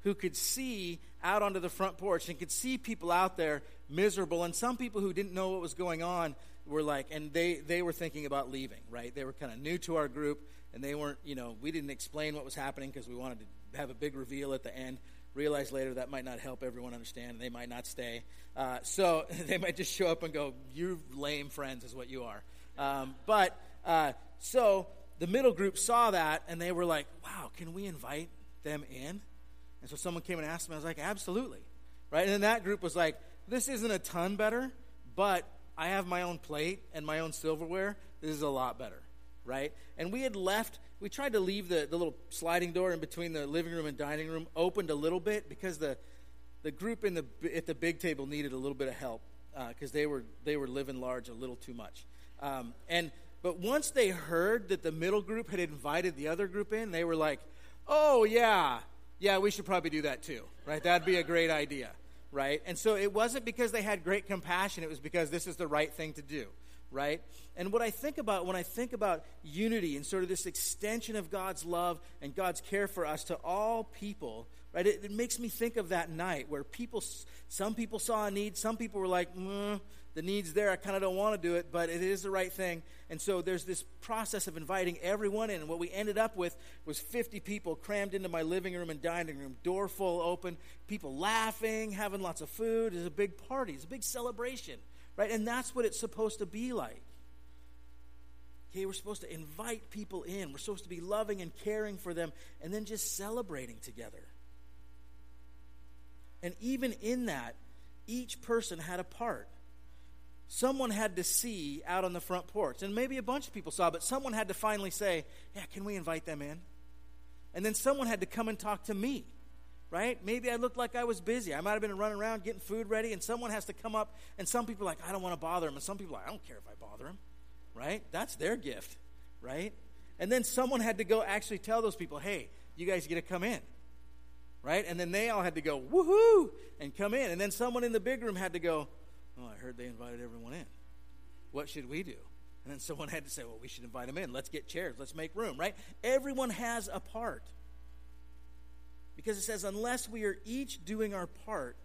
who 0.03 0.15
could 0.15 0.37
see 0.37 1.01
out 1.23 1.43
onto 1.43 1.61
the 1.61 1.69
front 1.69 1.99
porch 1.99 2.29
and 2.29 2.39
could 2.39 2.51
see 2.51 2.79
people 2.79 3.13
out 3.13 3.37
there 3.37 3.63
miserable 3.89 4.45
and 4.45 4.55
some 4.55 4.77
people 4.77 5.01
who 5.01 5.13
didn't 5.13 5.35
know 5.35 5.51
what 5.51 5.61
was 5.61 5.75
going 5.75 6.03
on 6.03 6.35
were 6.67 6.83
like 6.83 7.07
and 7.11 7.33
they 7.33 7.57
they 7.57 7.83
were 7.83 7.93
thinking 7.93 8.25
about 8.27 8.51
leaving 8.51 8.79
right 8.91 9.15
they 9.15 9.25
were 9.25 9.33
kind 9.33 9.53
of 9.53 9.59
new 9.59 9.77
to 9.79 9.97
our 9.97 10.09
group 10.09 10.41
and 10.73 10.83
they 10.83 10.95
weren't, 10.95 11.19
you 11.25 11.35
know, 11.35 11.57
we 11.61 11.71
didn't 11.71 11.91
explain 11.91 12.35
what 12.35 12.45
was 12.45 12.55
happening 12.55 12.91
because 12.91 13.09
we 13.09 13.15
wanted 13.15 13.41
to 13.41 13.79
have 13.79 13.91
a 13.91 13.95
big 13.95 14.15
reveal 14.15 14.55
at 14.55 14.63
the 14.63 14.77
end. 14.77 14.99
Realize 15.35 15.73
later 15.73 15.95
that 15.95 16.11
might 16.11 16.25
not 16.25 16.41
help 16.41 16.63
everyone 16.63 16.93
understand, 16.93 17.33
and 17.33 17.41
they 17.41 17.49
might 17.49 17.69
not 17.69 17.87
stay. 17.87 18.23
Uh, 18.57 18.79
so 18.83 19.27
they 19.47 19.59
might 19.59 19.77
just 19.77 19.93
show 19.93 20.09
up 20.09 20.23
and 20.23 20.35
go, 20.35 20.55
"You 20.75 21.01
lame 21.15 21.51
friends," 21.51 21.85
is 21.85 21.95
what 21.95 22.11
you 22.11 22.25
are. 22.25 22.43
Um, 22.77 23.15
but 23.27 23.57
uh, 23.85 24.13
so 24.41 24.89
the 25.21 25.29
middle 25.29 25.53
group 25.53 25.79
saw 25.79 26.11
that, 26.11 26.43
and 26.49 26.61
they 26.61 26.73
were 26.73 26.85
like, 26.85 27.07
"Wow, 27.25 27.53
can 27.57 27.73
we 27.73 27.87
invite 27.87 28.29
them 28.65 28.85
in?" 28.91 29.21
And 29.81 29.89
so 29.89 29.95
someone 29.95 30.23
came 30.23 30.39
and 30.39 30.47
asked 30.47 30.69
me. 30.69 30.75
I 30.75 30.79
was 30.79 30.85
like, 30.85 30.99
"Absolutely." 30.99 31.61
Right? 32.11 32.25
And 32.25 32.31
then 32.31 32.41
that 32.41 32.65
group 32.65 32.83
was 32.83 32.97
like, 32.97 33.17
"This 33.47 33.69
isn't 33.69 33.91
a 33.91 34.01
ton 34.01 34.35
better, 34.35 34.73
but 35.15 35.47
I 35.79 35.89
have 35.91 36.09
my 36.09 36.23
own 36.23 36.39
plate 36.39 36.83
and 36.93 37.07
my 37.07 37.21
own 37.21 37.33
silverware. 37.33 37.97
This 38.21 38.33
is 38.33 38.43
a 38.43 38.49
lot 38.49 38.79
better." 38.79 39.03
right? 39.45 39.73
And 39.99 40.13
we 40.13 40.23
had 40.23 40.37
left, 40.37 40.79
we 41.01 41.09
tried 41.09 41.33
to 41.33 41.41
leave 41.41 41.69
the, 41.69 41.87
the 41.91 41.97
little 41.97 42.15
sliding 42.29 42.73
door 42.73 42.93
in 42.93 43.01
between 43.01 43.33
the 43.33 43.47
living 43.47 43.73
room 43.73 43.87
and 43.87 43.97
dining 43.97 44.29
room 44.29 44.47
opened 44.55 44.91
a 44.91 44.95
little 44.95 45.21
bit 45.21 45.49
because 45.49 45.79
the, 45.79 45.97
the 46.63 46.71
group 46.71 47.05
in 47.05 47.15
the, 47.15 47.25
at 47.55 47.67
the 47.67 47.75
big 47.75 47.99
table 47.99 48.27
needed 48.27 48.53
a 48.53 48.57
little 48.57 48.75
bit 48.75 48.89
of 48.89 48.95
help 48.95 49.23
because 49.69 49.91
uh, 49.91 49.95
they, 49.95 50.07
were, 50.07 50.25
they 50.45 50.57
were 50.57 50.69
living 50.69 51.01
large 51.01 51.29
a 51.29 51.35
little 51.35 51.57
too 51.57 51.75
much. 51.75 52.07
Um, 52.41 52.75
and, 52.89 53.11
but 53.43 53.59
once 53.59 53.91
they 53.91 54.09
heard 54.09 54.69
that 54.69 54.83
the 54.83 54.93
middle 54.93 55.23
group 55.23 55.51
had 55.51 55.61
invited 55.61 56.17
the 56.17 56.29
other 56.29 56.47
group 56.47 56.73
in, 56.73 56.91
they 56.91 57.05
were 57.05 57.17
like, 57.17 57.41
oh, 57.89 58.25
yeah, 58.25 58.79
yeah, 59.19 59.39
we 59.39 59.51
should 59.51 59.67
probably 59.67 59.91
do 59.91 60.03
that 60.03 60.23
too, 60.23 60.43
right? 60.67 60.83
That'd 60.83 61.07
be 61.07 61.17
a 61.17 61.23
great 61.23 61.51
idea, 61.51 61.91
right? 62.33 62.63
And 62.67 62.79
so 62.79 62.97
it 62.97 63.13
wasn't 63.13 63.45
because 63.45 63.73
they 63.73 63.83
had 63.83 64.05
great 64.05 64.27
compassion, 64.27 64.85
it 64.85 64.91
was 64.91 65.01
because 65.01 65.31
this 65.31 65.47
is 65.47 65.57
the 65.57 65.67
right 65.67 65.93
thing 65.93 66.13
to 66.15 66.23
do 66.23 66.47
right? 66.91 67.21
And 67.57 67.73
what 67.73 67.83
I 67.83 67.91
think 67.91 68.19
about 68.19 68.47
when 68.47 68.57
I 68.57 68.63
think 68.63 68.93
about 68.93 69.25
unity 69.43 69.97
and 69.97 70.05
sort 70.05 70.23
of 70.23 70.29
this 70.29 70.47
extension 70.47 71.17
of 71.17 71.31
God's 71.31 71.65
love 71.65 72.01
and 72.21 72.35
God's 72.35 72.61
care 72.61 72.89
for 72.89 73.07
us 73.07 73.25
to 73.25 73.35
all 73.45 73.85
people, 73.85 74.49
right? 74.73 74.87
It, 74.87 75.05
it 75.05 75.11
makes 75.11 75.39
me 75.39 75.49
think 75.49 75.77
of 75.77 75.91
that 75.91 76.11
night 76.11 76.47
where 76.49 76.65
people, 76.65 77.03
some 77.49 77.75
people 77.75 77.99
saw 77.99 78.27
a 78.27 78.31
need, 78.31 78.57
some 78.57 78.77
people 78.77 79.01
were 79.01 79.09
like, 79.09 79.35
mm, 79.37 79.81
the 80.15 80.23
need's 80.23 80.53
there, 80.53 80.71
I 80.71 80.77
kind 80.77 80.97
of 80.97 81.03
don't 81.03 81.17
want 81.17 81.41
to 81.41 81.49
do 81.49 81.55
it, 81.55 81.67
but 81.71 81.89
it 81.89 82.03
is 82.03 82.23
the 82.23 82.31
right 82.31 82.53
thing. 82.53 82.83
And 83.09 83.21
so 83.21 83.43
there's 83.43 83.65
this 83.65 83.83
process 84.01 84.49
of 84.49 84.57
inviting 84.57 84.99
everyone 84.99 85.51
in. 85.51 85.61
And 85.61 85.69
what 85.69 85.79
we 85.79 85.91
ended 85.91 86.19
up 86.19 86.37
with 86.37 86.57
was 86.85 86.99
50 86.99 87.41
people 87.41 87.77
crammed 87.77 88.15
into 88.15 88.29
my 88.29 88.43
living 88.43 88.75
room 88.75 88.91
and 88.91 89.01
dining 89.01 89.39
room, 89.39 89.57
door 89.63 89.89
full 89.89 90.21
open, 90.21 90.57
people 90.89 91.17
laughing, 91.17 91.93
having 91.93 92.21
lots 92.21 92.41
of 92.41 92.49
food. 92.49 92.95
It's 92.95 93.07
a 93.07 93.11
big 93.11 93.37
party, 93.49 93.73
it's 93.73 93.85
a 93.85 93.89
big 93.89 94.03
celebration 94.03 94.79
right? 95.21 95.31
And 95.31 95.47
that's 95.47 95.75
what 95.75 95.85
it's 95.85 96.01
supposed 96.01 96.39
to 96.39 96.47
be 96.47 96.73
like. 96.73 97.03
Okay, 98.71 98.87
we're 98.87 98.95
supposed 98.95 99.21
to 99.21 99.31
invite 99.31 99.91
people 99.91 100.23
in. 100.23 100.51
We're 100.51 100.59
supposed 100.59 100.85
to 100.85 100.89
be 100.89 101.03
loving 101.03 101.43
and 101.43 101.55
caring 101.63 101.99
for 101.99 102.15
them 102.15 102.33
and 102.63 102.73
then 102.73 102.87
just 102.87 103.19
celebrating 103.19 103.77
together. 103.83 104.23
And 106.43 106.55
even 106.59 106.93
in 107.03 107.27
that, 107.27 107.57
each 108.07 108.41
person 108.41 108.79
had 108.79 108.99
a 108.99 109.05
part. 109.05 109.47
Someone 110.53 110.91
had 110.91 111.15
to 111.15 111.23
see 111.23 111.81
out 111.87 112.05
on 112.05 112.13
the 112.13 112.21
front 112.21 112.49
porch, 112.49 112.83
and 112.83 112.93
maybe 112.93 113.19
a 113.19 113.23
bunch 113.23 113.47
of 113.47 113.55
people 113.55 113.71
saw, 113.71 113.89
but 113.89 114.03
someone 114.03 114.33
had 114.33 114.49
to 114.49 114.55
finally 114.55 114.91
say, 114.91 115.25
Yeah, 115.55 115.63
can 115.73 115.85
we 115.85 115.95
invite 115.95 116.27
them 116.27 116.43
in? 116.43 116.61
And 117.55 117.65
then 117.65 117.75
someone 117.75 118.09
had 118.09 118.21
to 118.21 118.27
come 118.27 118.49
and 118.49 118.59
talk 118.59 118.85
to 118.85 118.95
me 118.95 119.27
right? 119.91 120.25
Maybe 120.25 120.51
I 120.51 120.57
looked 120.57 120.77
like 120.77 120.95
I 120.95 121.05
was 121.05 121.21
busy. 121.21 121.55
I 121.55 121.61
might 121.61 121.73
have 121.73 121.81
been 121.81 121.97
running 121.99 122.19
around 122.19 122.45
getting 122.45 122.61
food 122.61 122.89
ready, 122.89 123.13
and 123.13 123.23
someone 123.23 123.51
has 123.51 123.65
to 123.67 123.73
come 123.73 123.95
up, 123.97 124.15
and 124.39 124.49
some 124.49 124.67
people 124.67 124.87
are 124.87 124.91
like, 124.91 124.99
I 125.07 125.13
don't 125.13 125.23
want 125.23 125.35
to 125.35 125.41
bother 125.41 125.67
them. 125.67 125.75
And 125.75 125.83
some 125.83 125.99
people 125.99 126.15
are 126.15 126.21
like, 126.21 126.29
I 126.29 126.31
don't 126.31 126.47
care 126.47 126.57
if 126.57 126.67
I 126.69 126.75
bother 126.81 127.05
them, 127.05 127.19
right? 127.75 128.03
That's 128.13 128.37
their 128.37 128.57
gift, 128.57 128.97
right? 129.41 129.73
And 130.19 130.31
then 130.31 130.45
someone 130.45 130.81
had 130.81 130.99
to 130.99 131.05
go 131.05 131.23
actually 131.23 131.59
tell 131.59 131.83
those 131.83 131.97
people, 131.97 132.19
hey, 132.19 132.49
you 132.77 132.87
guys 132.87 133.07
get 133.07 133.17
to 133.17 133.23
come 133.23 133.43
in, 133.43 133.59
right? 134.63 134.85
And 134.87 134.99
then 134.99 135.11
they 135.11 135.31
all 135.31 135.43
had 135.43 135.57
to 135.57 135.61
go, 135.61 135.81
woohoo, 135.81 136.51
and 136.79 136.97
come 136.97 137.15
in. 137.15 137.31
And 137.31 137.41
then 137.41 137.51
someone 137.51 137.83
in 137.83 137.93
the 137.93 138.01
big 138.01 138.23
room 138.23 138.37
had 138.37 138.53
to 138.53 138.61
go, 138.61 138.87
oh, 139.41 139.49
I 139.55 139.59
heard 139.61 139.77
they 139.77 139.87
invited 139.87 140.21
everyone 140.21 140.53
in. 140.53 140.67
What 141.53 141.69
should 141.69 141.89
we 141.89 142.03
do? 142.03 142.17
And 142.65 142.73
then 142.73 142.81
someone 142.81 143.09
had 143.09 143.25
to 143.25 143.31
say, 143.31 143.45
well, 143.45 143.59
we 143.61 143.69
should 143.69 143.85
invite 143.85 144.07
them 144.07 144.19
in. 144.19 144.33
Let's 144.33 144.49
get 144.49 144.69
chairs. 144.69 144.97
Let's 144.99 145.15
make 145.15 145.35
room, 145.35 145.59
right? 145.59 145.75
Everyone 146.05 146.51
has 146.51 146.89
a 146.93 147.01
part. 147.01 147.45
Because 149.17 149.37
it 149.37 149.43
says, 149.43 149.65
unless 149.65 150.09
we 150.09 150.25
are 150.25 150.39
each 150.45 150.85
doing 150.85 151.15
our 151.15 151.27
part, 151.27 151.77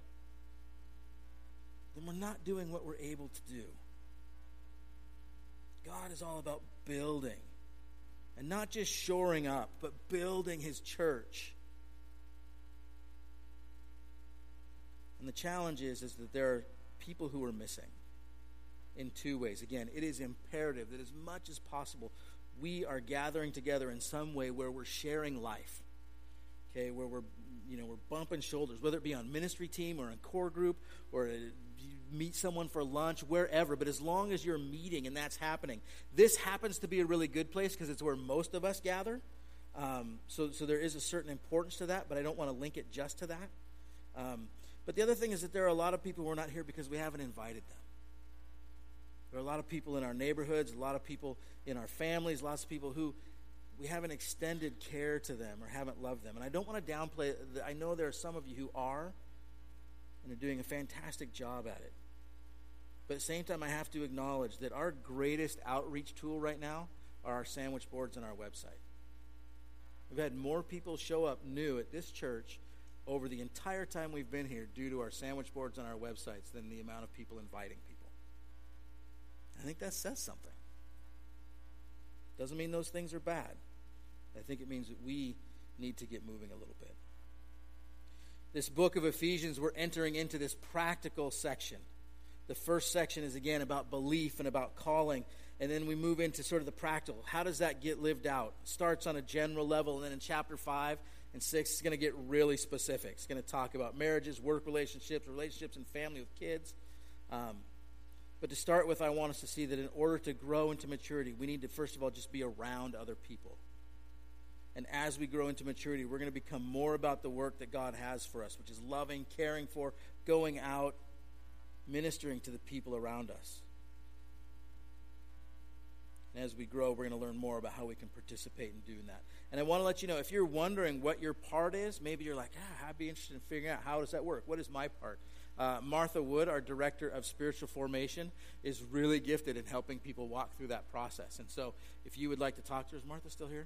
then 1.95 2.05
we're 2.05 2.13
not 2.13 2.43
doing 2.43 2.71
what 2.71 2.85
we're 2.85 2.97
able 2.97 3.29
to 3.29 3.53
do. 3.53 3.63
God 5.85 6.11
is 6.11 6.21
all 6.21 6.39
about 6.39 6.61
building. 6.85 7.39
And 8.37 8.49
not 8.49 8.69
just 8.69 8.91
shoring 8.91 9.47
up, 9.47 9.69
but 9.81 9.93
building 10.09 10.59
his 10.59 10.79
church. 10.79 11.53
And 15.19 15.27
the 15.27 15.33
challenge 15.33 15.81
is, 15.81 16.01
is 16.01 16.15
that 16.15 16.33
there 16.33 16.49
are 16.49 16.65
people 17.05 17.29
who 17.29 17.43
are 17.43 17.51
missing 17.51 17.91
in 18.95 19.11
two 19.11 19.37
ways. 19.37 19.61
Again, 19.61 19.89
it 19.93 20.03
is 20.03 20.19
imperative 20.19 20.91
that 20.91 21.01
as 21.01 21.11
much 21.25 21.49
as 21.49 21.59
possible, 21.59 22.11
we 22.59 22.85
are 22.85 22.99
gathering 22.99 23.51
together 23.51 23.91
in 23.91 23.99
some 23.99 24.33
way 24.33 24.51
where 24.51 24.71
we're 24.71 24.85
sharing 24.85 25.41
life 25.41 25.81
okay, 26.75 26.91
where 26.91 27.07
we're 27.07 27.23
you 27.67 27.77
know 27.77 27.85
we're 27.85 27.95
bumping 28.09 28.41
shoulders, 28.41 28.81
whether 28.81 28.97
it 28.97 29.03
be 29.03 29.13
on 29.13 29.31
ministry 29.31 29.67
team 29.67 29.99
or 29.99 30.09
in 30.09 30.17
core 30.17 30.49
group 30.49 30.77
or 31.11 31.29
meet 32.11 32.35
someone 32.35 32.67
for 32.67 32.83
lunch, 32.83 33.21
wherever. 33.21 33.75
But 33.75 33.87
as 33.87 34.01
long 34.01 34.31
as 34.31 34.45
you're 34.45 34.57
meeting 34.57 35.07
and 35.07 35.15
that's 35.15 35.37
happening, 35.37 35.81
this 36.13 36.37
happens 36.37 36.79
to 36.79 36.87
be 36.87 36.99
a 36.99 37.05
really 37.05 37.27
good 37.27 37.51
place 37.51 37.73
because 37.73 37.89
it's 37.89 38.01
where 38.01 38.15
most 38.15 38.53
of 38.53 38.63
us 38.63 38.79
gather. 38.79 39.21
Um, 39.75 40.19
so, 40.27 40.51
so 40.51 40.65
there 40.65 40.79
is 40.79 40.95
a 40.95 41.01
certain 41.01 41.29
importance 41.29 41.75
to 41.77 41.87
that, 41.87 42.05
but 42.07 42.17
I 42.17 42.21
don't 42.21 42.37
want 42.37 42.49
to 42.49 42.55
link 42.55 42.77
it 42.77 42.91
just 42.91 43.19
to 43.19 43.27
that. 43.27 43.49
Um, 44.15 44.47
but 44.85 44.95
the 44.95 45.01
other 45.01 45.15
thing 45.15 45.31
is 45.31 45.41
that 45.41 45.53
there 45.53 45.63
are 45.63 45.69
a 45.69 45.73
lot 45.73 45.93
of 45.93 46.03
people 46.03 46.23
who 46.23 46.29
are 46.29 46.35
not 46.35 46.49
here 46.49 46.63
because 46.63 46.89
we 46.89 46.97
haven't 46.97 47.21
invited 47.21 47.63
them. 47.67 47.77
There 49.31 49.39
are 49.39 49.43
a 49.43 49.45
lot 49.45 49.59
of 49.59 49.67
people 49.67 49.97
in 49.97 50.03
our 50.03 50.13
neighborhoods, 50.13 50.71
a 50.71 50.77
lot 50.77 50.95
of 50.95 51.03
people 51.03 51.37
in 51.65 51.77
our 51.77 51.87
families, 51.87 52.41
lots 52.41 52.63
of 52.63 52.69
people 52.69 52.91
who 52.91 53.13
we 53.79 53.87
haven't 53.87 54.11
extended 54.11 54.79
care 54.79 55.19
to 55.19 55.33
them 55.33 55.59
or 55.61 55.67
haven't 55.67 56.01
loved 56.01 56.23
them. 56.23 56.35
And 56.35 56.43
I 56.43 56.49
don't 56.49 56.67
want 56.67 56.85
to 56.85 56.91
downplay 56.91 57.33
I 57.65 57.73
know 57.73 57.95
there 57.95 58.07
are 58.07 58.13
some 58.13 58.35
of 58.35 58.47
you 58.47 58.55
who 58.55 58.69
are 58.73 59.11
and 60.23 60.31
are 60.31 60.39
doing 60.39 60.59
a 60.59 60.63
fantastic 60.63 61.33
job 61.33 61.67
at 61.67 61.81
it. 61.81 61.93
But 63.07 63.15
at 63.15 63.19
the 63.19 63.25
same 63.25 63.43
time, 63.43 63.61
I 63.61 63.69
have 63.69 63.91
to 63.91 64.03
acknowledge 64.03 64.57
that 64.59 64.71
our 64.71 64.91
greatest 64.91 65.59
outreach 65.65 66.15
tool 66.15 66.39
right 66.39 66.59
now 66.59 66.87
are 67.23 67.33
our 67.33 67.45
sandwich 67.45 67.89
boards 67.89 68.17
and 68.17 68.25
our 68.25 68.33
website. 68.33 68.79
We've 70.09 70.19
had 70.19 70.35
more 70.35 70.63
people 70.63 70.97
show 70.97 71.25
up 71.25 71.43
new 71.45 71.77
at 71.77 71.91
this 71.91 72.11
church 72.11 72.59
over 73.07 73.27
the 73.27 73.41
entire 73.41 73.85
time 73.85 74.11
we've 74.11 74.31
been 74.31 74.47
here 74.47 74.67
due 74.73 74.89
to 74.89 75.01
our 75.01 75.11
sandwich 75.11 75.53
boards 75.53 75.77
and 75.77 75.87
our 75.87 75.95
websites 75.95 76.51
than 76.53 76.69
the 76.69 76.79
amount 76.79 77.03
of 77.03 77.13
people 77.13 77.39
inviting 77.39 77.77
people. 77.87 78.09
I 79.59 79.63
think 79.63 79.79
that 79.79 79.93
says 79.93 80.19
something. 80.19 80.51
Doesn't 82.37 82.57
mean 82.57 82.71
those 82.71 82.89
things 82.89 83.13
are 83.13 83.19
bad. 83.19 83.55
I 84.37 84.41
think 84.41 84.61
it 84.61 84.67
means 84.67 84.89
that 84.89 85.01
we 85.03 85.35
need 85.79 85.97
to 85.97 86.05
get 86.05 86.25
moving 86.25 86.49
a 86.51 86.55
little 86.55 86.75
bit. 86.79 86.95
This 88.53 88.69
book 88.69 88.95
of 88.95 89.05
Ephesians, 89.05 89.59
we're 89.59 89.73
entering 89.75 90.15
into 90.15 90.37
this 90.37 90.55
practical 90.71 91.31
section. 91.31 91.77
The 92.47 92.55
first 92.55 92.91
section 92.91 93.23
is 93.23 93.35
again 93.35 93.61
about 93.61 93.89
belief 93.89 94.39
and 94.39 94.47
about 94.47 94.75
calling, 94.75 95.25
and 95.59 95.69
then 95.69 95.87
we 95.87 95.95
move 95.95 96.19
into 96.19 96.43
sort 96.43 96.61
of 96.61 96.65
the 96.65 96.71
practical. 96.71 97.23
How 97.25 97.43
does 97.43 97.59
that 97.59 97.81
get 97.81 98.01
lived 98.01 98.27
out? 98.27 98.53
Starts 98.63 99.07
on 99.07 99.15
a 99.15 99.21
general 99.21 99.67
level, 99.67 99.95
and 99.95 100.05
then 100.05 100.11
in 100.11 100.19
chapter 100.19 100.57
5 100.57 100.97
and 101.35 101.43
6, 101.43 101.69
it's 101.69 101.81
going 101.81 101.91
to 101.91 101.97
get 101.97 102.15
really 102.27 102.55
specific. 102.55 103.11
It's 103.11 103.27
going 103.27 103.41
to 103.41 103.47
talk 103.47 103.75
about 103.75 103.97
marriages, 103.97 104.39
work 104.39 104.65
relationships, 104.65 105.27
relationships 105.27 105.75
and 105.75 105.85
family 105.85 106.21
with 106.21 106.33
kids. 106.39 106.73
Um, 107.29 107.57
but 108.39 108.49
to 108.51 108.55
start 108.55 108.87
with, 108.87 109.01
I 109.01 109.09
want 109.09 109.31
us 109.31 109.41
to 109.41 109.47
see 109.47 109.65
that 109.65 109.77
in 109.77 109.89
order 109.93 110.17
to 110.19 110.31
grow 110.31 110.71
into 110.71 110.87
maturity, 110.87 111.33
we 111.37 111.45
need 111.45 111.61
to, 111.63 111.67
first 111.67 111.97
of 111.97 112.03
all, 112.03 112.09
just 112.09 112.31
be 112.31 112.41
around 112.41 112.95
other 112.95 113.15
people. 113.15 113.57
And 114.77 114.85
as 114.93 115.19
we 115.19 115.27
grow 115.27 115.49
into 115.49 115.65
maturity, 115.65 116.05
we're 116.05 116.19
going 116.19 116.31
to 116.31 116.33
become 116.33 116.61
more 116.61 116.93
about 116.93 117.21
the 117.21 117.29
work 117.29 117.59
that 117.59 117.69
God 117.69 117.95
has 117.95 118.25
for 118.25 118.41
us, 118.41 118.57
which 118.57 118.69
is 118.69 118.79
loving, 118.87 119.25
caring 119.35 119.67
for, 119.67 119.93
going 120.25 120.57
out, 120.59 120.95
ministering 121.85 122.39
to 122.41 122.49
the 122.49 122.59
people 122.59 122.95
around 122.95 123.29
us. 123.29 123.59
And 126.33 126.43
as 126.43 126.55
we 126.55 126.65
grow, 126.65 126.91
we're 126.91 127.09
going 127.09 127.19
to 127.19 127.25
learn 127.25 127.37
more 127.37 127.57
about 127.57 127.73
how 127.73 127.85
we 127.85 127.95
can 127.95 128.09
participate 128.09 128.73
in 128.73 128.93
doing 128.93 129.07
that. 129.07 129.21
And 129.55 129.61
I 129.61 129.63
want 129.63 129.79
to 129.79 129.85
let 129.85 130.01
you 130.01 130.09
know 130.09 130.17
if 130.17 130.33
you're 130.33 130.43
wondering 130.43 131.01
what 131.01 131.21
your 131.21 131.33
part 131.33 131.75
is, 131.75 132.01
maybe 132.01 132.25
you're 132.25 132.35
like, 132.35 132.51
ah, 132.59 132.89
I'd 132.89 132.97
be 132.97 133.07
interested 133.07 133.35
in 133.35 133.39
figuring 133.39 133.73
out 133.73 133.79
how 133.85 134.01
does 134.01 134.11
that 134.11 134.25
work? 134.25 134.43
What 134.47 134.59
is 134.59 134.69
my 134.69 134.89
part? 134.89 135.17
Uh, 135.57 135.77
Martha 135.81 136.21
Wood, 136.21 136.49
our 136.49 136.59
director 136.59 137.07
of 137.07 137.25
spiritual 137.25 137.69
formation, 137.69 138.33
is 138.63 138.83
really 138.91 139.21
gifted 139.21 139.55
in 139.55 139.65
helping 139.65 139.97
people 139.97 140.27
walk 140.27 140.57
through 140.57 140.67
that 140.67 140.91
process. 140.91 141.39
And 141.39 141.49
so, 141.49 141.73
if 142.03 142.17
you 142.17 142.27
would 142.27 142.41
like 142.41 142.57
to 142.57 142.61
talk 142.61 142.89
to 142.89 142.95
her, 142.95 142.97
is 142.97 143.05
Martha 143.05 143.29
still 143.29 143.47
here? 143.47 143.65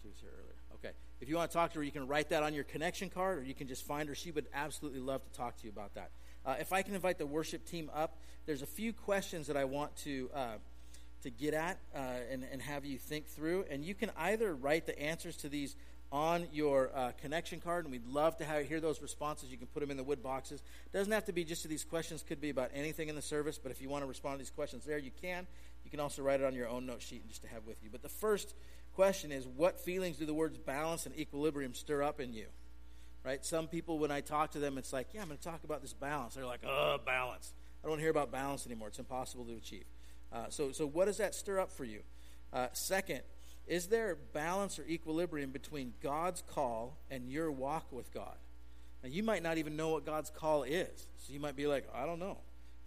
She 0.00 0.06
was 0.06 0.18
here 0.20 0.30
earlier. 0.38 0.54
Okay. 0.74 0.94
If 1.20 1.28
you 1.28 1.34
want 1.34 1.50
to 1.50 1.56
talk 1.56 1.72
to 1.72 1.80
her, 1.80 1.82
you 1.82 1.90
can 1.90 2.06
write 2.06 2.28
that 2.28 2.44
on 2.44 2.54
your 2.54 2.62
connection 2.62 3.10
card, 3.10 3.38
or 3.40 3.42
you 3.42 3.54
can 3.54 3.66
just 3.66 3.84
find 3.84 4.08
her. 4.08 4.14
She 4.14 4.30
would 4.30 4.46
absolutely 4.54 5.00
love 5.00 5.24
to 5.24 5.32
talk 5.36 5.56
to 5.56 5.64
you 5.64 5.70
about 5.70 5.96
that. 5.96 6.12
Uh, 6.46 6.54
if 6.60 6.72
I 6.72 6.82
can 6.82 6.94
invite 6.94 7.18
the 7.18 7.26
worship 7.26 7.66
team 7.66 7.90
up, 7.92 8.20
there's 8.46 8.62
a 8.62 8.66
few 8.66 8.92
questions 8.92 9.48
that 9.48 9.56
I 9.56 9.64
want 9.64 9.96
to 10.04 10.30
uh, 10.32 10.46
to 11.22 11.30
get 11.30 11.54
at 11.54 11.78
uh, 11.94 11.98
and, 12.30 12.44
and 12.50 12.62
have 12.62 12.84
you 12.84 12.98
think 12.98 13.26
through. 13.26 13.64
And 13.70 13.84
you 13.84 13.94
can 13.94 14.10
either 14.16 14.54
write 14.54 14.86
the 14.86 14.98
answers 14.98 15.36
to 15.38 15.48
these 15.48 15.76
on 16.12 16.46
your 16.52 16.90
uh, 16.94 17.12
connection 17.20 17.60
card, 17.60 17.84
and 17.84 17.92
we'd 17.92 18.06
love 18.06 18.36
to 18.38 18.44
have, 18.44 18.66
hear 18.66 18.80
those 18.80 19.00
responses. 19.00 19.50
You 19.50 19.56
can 19.56 19.68
put 19.68 19.80
them 19.80 19.90
in 19.90 19.96
the 19.96 20.02
wood 20.02 20.22
boxes. 20.22 20.60
Doesn't 20.92 21.12
have 21.12 21.26
to 21.26 21.32
be 21.32 21.44
just 21.44 21.62
to 21.62 21.68
these 21.68 21.84
questions; 21.84 22.24
could 22.26 22.40
be 22.40 22.50
about 22.50 22.70
anything 22.74 23.08
in 23.08 23.14
the 23.14 23.22
service. 23.22 23.58
But 23.62 23.70
if 23.70 23.80
you 23.80 23.88
want 23.88 24.02
to 24.02 24.08
respond 24.08 24.34
to 24.34 24.38
these 24.38 24.50
questions 24.50 24.84
there, 24.84 24.98
you 24.98 25.12
can. 25.22 25.46
You 25.84 25.90
can 25.90 26.00
also 26.00 26.22
write 26.22 26.40
it 26.40 26.46
on 26.46 26.54
your 26.54 26.68
own 26.68 26.86
note 26.86 27.02
sheet 27.02 27.22
and 27.22 27.28
just 27.28 27.42
to 27.42 27.48
have 27.48 27.66
with 27.66 27.82
you. 27.82 27.90
But 27.90 28.02
the 28.02 28.08
first 28.08 28.54
question 28.94 29.32
is, 29.32 29.46
what 29.46 29.80
feelings 29.80 30.16
do 30.16 30.26
the 30.26 30.34
words 30.34 30.58
balance 30.58 31.06
and 31.06 31.16
equilibrium 31.16 31.74
stir 31.74 32.02
up 32.02 32.20
in 32.20 32.32
you? 32.32 32.46
Right? 33.24 33.44
Some 33.44 33.68
people, 33.68 33.98
when 33.98 34.10
I 34.10 34.20
talk 34.20 34.52
to 34.52 34.58
them, 34.58 34.78
it's 34.78 34.92
like, 34.92 35.08
yeah, 35.12 35.20
I'm 35.20 35.28
going 35.28 35.38
to 35.38 35.44
talk 35.44 35.62
about 35.64 35.82
this 35.82 35.92
balance. 35.92 36.34
They're 36.34 36.46
like, 36.46 36.60
oh, 36.66 36.98
balance. 37.04 37.52
I 37.84 37.88
don't 37.88 37.98
hear 37.98 38.10
about 38.10 38.32
balance 38.32 38.66
anymore. 38.66 38.88
It's 38.88 38.98
impossible 38.98 39.44
to 39.44 39.54
achieve. 39.54 39.84
Uh, 40.32 40.46
so, 40.48 40.72
so 40.72 40.86
what 40.86 41.06
does 41.06 41.18
that 41.18 41.34
stir 41.34 41.58
up 41.58 41.70
for 41.70 41.84
you? 41.84 42.00
Uh, 42.52 42.68
second, 42.72 43.20
is 43.66 43.86
there 43.86 44.16
balance 44.32 44.78
or 44.78 44.84
equilibrium 44.84 45.50
between 45.50 45.94
God's 46.02 46.42
call 46.42 46.96
and 47.10 47.30
your 47.30 47.50
walk 47.52 47.86
with 47.92 48.12
God? 48.12 48.36
Now, 49.02 49.08
you 49.08 49.22
might 49.22 49.42
not 49.42 49.58
even 49.58 49.76
know 49.76 49.90
what 49.90 50.04
God's 50.04 50.30
call 50.30 50.64
is. 50.64 51.06
So 51.18 51.32
you 51.32 51.40
might 51.40 51.56
be 51.56 51.66
like, 51.66 51.88
I 51.94 52.06
don't 52.06 52.18
know. 52.18 52.38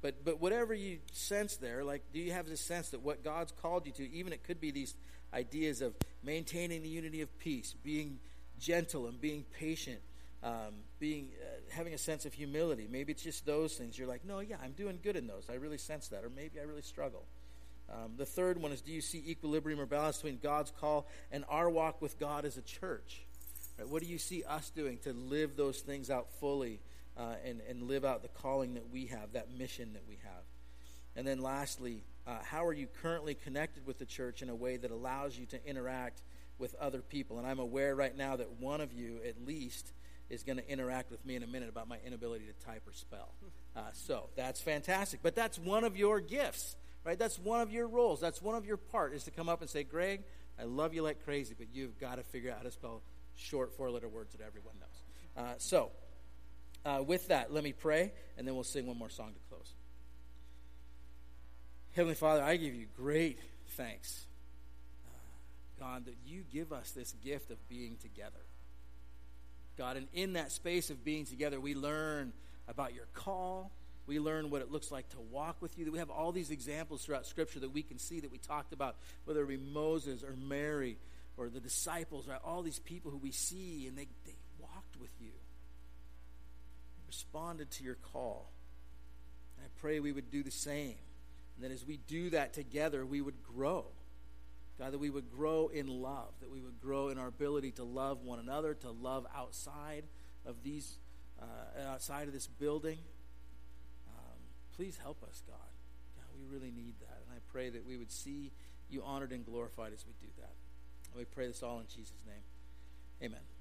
But, 0.01 0.25
but 0.25 0.41
whatever 0.41 0.73
you 0.73 0.99
sense 1.13 1.55
there, 1.55 1.83
like, 1.83 2.01
do 2.13 2.19
you 2.19 2.33
have 2.33 2.47
this 2.47 2.59
sense 2.59 2.89
that 2.89 3.01
what 3.01 3.23
God's 3.23 3.53
called 3.53 3.85
you 3.85 3.93
to, 3.93 4.11
even 4.11 4.33
it 4.33 4.43
could 4.43 4.59
be 4.59 4.71
these 4.71 4.95
ideas 5.33 5.81
of 5.81 5.93
maintaining 6.23 6.83
the 6.83 6.89
unity 6.89 7.21
of 7.21 7.39
peace, 7.39 7.75
being 7.83 8.19
gentle 8.59 9.07
and 9.07 9.19
being 9.19 9.45
patient, 9.57 9.99
um, 10.43 10.73
being 10.99 11.29
uh, 11.41 11.73
having 11.73 11.93
a 11.93 11.97
sense 11.97 12.25
of 12.25 12.33
humility. 12.33 12.87
Maybe 12.89 13.13
it's 13.13 13.23
just 13.23 13.45
those 13.45 13.75
things. 13.75 13.97
You're 13.97 14.07
like, 14.07 14.25
no, 14.25 14.39
yeah, 14.39 14.57
I'm 14.63 14.73
doing 14.73 14.99
good 15.01 15.15
in 15.15 15.27
those. 15.27 15.47
I 15.49 15.55
really 15.55 15.77
sense 15.77 16.09
that, 16.09 16.23
or 16.23 16.29
maybe 16.29 16.59
I 16.59 16.63
really 16.63 16.81
struggle. 16.81 17.23
Um, 17.89 18.13
the 18.17 18.25
third 18.25 18.61
one 18.61 18.71
is 18.71 18.81
do 18.81 18.91
you 18.91 19.01
see 19.01 19.23
equilibrium 19.27 19.79
or 19.79 19.85
balance 19.85 20.17
between 20.17 20.39
God's 20.41 20.71
call 20.79 21.07
and 21.31 21.45
our 21.49 21.69
walk 21.69 22.01
with 22.01 22.19
God 22.19 22.45
as 22.45 22.57
a 22.57 22.61
church? 22.61 23.21
Right? 23.77 23.87
What 23.87 24.01
do 24.01 24.07
you 24.07 24.17
see 24.17 24.43
us 24.43 24.69
doing 24.69 24.97
to 24.99 25.13
live 25.13 25.55
those 25.55 25.79
things 25.79 26.09
out 26.09 26.27
fully 26.39 26.79
uh, 27.17 27.35
and, 27.45 27.61
and 27.69 27.83
live 27.83 28.03
out 28.05 28.21
the 28.21 28.29
calling 28.29 28.75
that 28.75 28.89
we 28.91 29.07
have, 29.07 29.33
that 29.33 29.51
mission 29.57 29.93
that 29.93 30.03
we 30.07 30.17
have? 30.23 30.43
And 31.15 31.27
then 31.27 31.41
lastly, 31.41 32.03
uh, 32.25 32.37
how 32.43 32.65
are 32.65 32.73
you 32.73 32.87
currently 33.01 33.35
connected 33.35 33.85
with 33.85 33.99
the 33.99 34.05
church 34.05 34.41
in 34.41 34.49
a 34.49 34.55
way 34.55 34.77
that 34.77 34.91
allows 34.91 35.37
you 35.37 35.45
to 35.47 35.65
interact 35.65 36.21
with 36.57 36.73
other 36.75 37.01
people? 37.01 37.37
And 37.37 37.45
I'm 37.45 37.59
aware 37.59 37.95
right 37.95 38.15
now 38.15 38.37
that 38.37 38.59
one 38.59 38.81
of 38.81 38.93
you, 38.93 39.19
at 39.27 39.45
least, 39.45 39.91
is 40.33 40.43
going 40.43 40.57
to 40.57 40.69
interact 40.69 41.11
with 41.11 41.25
me 41.25 41.35
in 41.35 41.43
a 41.43 41.47
minute 41.47 41.69
about 41.69 41.87
my 41.87 41.97
inability 42.05 42.45
to 42.45 42.65
type 42.65 42.81
or 42.87 42.93
spell. 42.93 43.29
Uh, 43.75 43.81
so 43.93 44.29
that's 44.35 44.61
fantastic. 44.61 45.21
But 45.23 45.35
that's 45.35 45.57
one 45.57 45.83
of 45.83 45.95
your 45.95 46.19
gifts, 46.19 46.75
right? 47.03 47.17
That's 47.17 47.39
one 47.39 47.61
of 47.61 47.71
your 47.71 47.87
roles. 47.87 48.19
That's 48.19 48.41
one 48.41 48.55
of 48.55 48.65
your 48.65 48.77
part 48.77 49.13
is 49.13 49.23
to 49.25 49.31
come 49.31 49.49
up 49.49 49.61
and 49.61 49.69
say, 49.69 49.83
Greg, 49.83 50.23
I 50.59 50.63
love 50.63 50.93
you 50.93 51.01
like 51.03 51.23
crazy, 51.23 51.55
but 51.57 51.67
you've 51.73 51.99
got 51.99 52.15
to 52.15 52.23
figure 52.23 52.51
out 52.51 52.57
how 52.57 52.63
to 52.63 52.71
spell 52.71 53.01
short 53.35 53.75
four 53.75 53.89
letter 53.89 54.07
words 54.07 54.33
that 54.33 54.45
everyone 54.45 54.73
knows. 54.79 55.45
Uh, 55.45 55.53
so, 55.57 55.91
uh, 56.85 57.01
with 57.05 57.27
that, 57.29 57.51
let 57.53 57.63
me 57.63 57.73
pray, 57.73 58.11
and 58.37 58.47
then 58.47 58.55
we'll 58.55 58.63
sing 58.63 58.85
one 58.85 58.97
more 58.97 59.09
song 59.09 59.33
to 59.33 59.39
close. 59.49 59.73
Heavenly 61.95 62.15
Father, 62.15 62.43
I 62.43 62.57
give 62.57 62.73
you 62.73 62.87
great 62.95 63.39
thanks, 63.69 64.25
uh, 65.07 65.79
God, 65.79 66.05
that 66.05 66.15
you 66.25 66.43
give 66.51 66.73
us 66.73 66.91
this 66.91 67.13
gift 67.23 67.51
of 67.51 67.67
being 67.69 67.97
together. 68.01 68.41
God. 69.77 69.97
And 69.97 70.07
in 70.13 70.33
that 70.33 70.51
space 70.51 70.89
of 70.89 71.03
being 71.03 71.25
together, 71.25 71.59
we 71.59 71.75
learn 71.75 72.33
about 72.67 72.93
your 72.93 73.05
call. 73.13 73.71
We 74.05 74.19
learn 74.19 74.49
what 74.49 74.61
it 74.61 74.71
looks 74.71 74.91
like 74.91 75.09
to 75.09 75.19
walk 75.31 75.61
with 75.61 75.77
you. 75.77 75.89
We 75.91 75.99
have 75.99 76.09
all 76.09 76.31
these 76.31 76.51
examples 76.51 77.05
throughout 77.05 77.25
Scripture 77.25 77.59
that 77.61 77.73
we 77.73 77.83
can 77.83 77.99
see 77.99 78.19
that 78.19 78.31
we 78.31 78.37
talked 78.37 78.73
about, 78.73 78.97
whether 79.25 79.43
it 79.43 79.47
be 79.47 79.57
Moses 79.57 80.23
or 80.23 80.35
Mary 80.35 80.97
or 81.37 81.49
the 81.49 81.59
disciples, 81.59 82.27
right? 82.27 82.39
All 82.43 82.61
these 82.61 82.79
people 82.79 83.11
who 83.11 83.17
we 83.17 83.31
see 83.31 83.87
and 83.87 83.97
they, 83.97 84.07
they 84.25 84.35
walked 84.59 84.97
with 84.99 85.11
you, 85.19 85.31
they 85.31 87.03
responded 87.07 87.71
to 87.71 87.83
your 87.83 87.95
call. 87.95 88.51
And 89.57 89.65
I 89.65 89.69
pray 89.79 89.99
we 89.99 90.11
would 90.11 90.29
do 90.29 90.43
the 90.43 90.51
same. 90.51 90.95
And 91.55 91.63
that 91.63 91.71
as 91.71 91.85
we 91.85 91.97
do 91.97 92.31
that 92.31 92.53
together, 92.53 93.05
we 93.05 93.21
would 93.21 93.41
grow. 93.43 93.85
God, 94.79 94.91
that 94.93 94.99
we 94.99 95.09
would 95.09 95.29
grow 95.31 95.67
in 95.67 95.87
love, 95.87 96.33
that 96.41 96.49
we 96.49 96.61
would 96.61 96.81
grow 96.81 97.09
in 97.09 97.17
our 97.17 97.27
ability 97.27 97.71
to 97.73 97.83
love 97.83 98.23
one 98.23 98.39
another, 98.39 98.73
to 98.73 98.91
love 98.91 99.25
outside 99.35 100.05
of 100.45 100.63
these, 100.63 100.97
uh, 101.39 101.87
outside 101.87 102.27
of 102.27 102.33
this 102.33 102.47
building. 102.47 102.97
Um, 104.07 104.39
please 104.75 104.97
help 105.01 105.21
us, 105.23 105.43
God. 105.45 105.57
God, 106.15 106.25
we 106.35 106.45
really 106.51 106.71
need 106.71 106.95
that. 107.01 107.21
And 107.27 107.35
I 107.35 107.39
pray 107.51 107.69
that 107.69 107.85
we 107.85 107.97
would 107.97 108.11
see 108.11 108.51
you 108.89 109.03
honored 109.03 109.31
and 109.31 109.45
glorified 109.45 109.93
as 109.93 110.05
we 110.05 110.13
do 110.19 110.31
that. 110.37 110.53
And 111.11 111.19
we 111.19 111.25
pray 111.25 111.47
this 111.47 111.61
all 111.61 111.79
in 111.79 111.87
Jesus' 111.87 112.13
name. 112.25 112.43
Amen. 113.21 113.52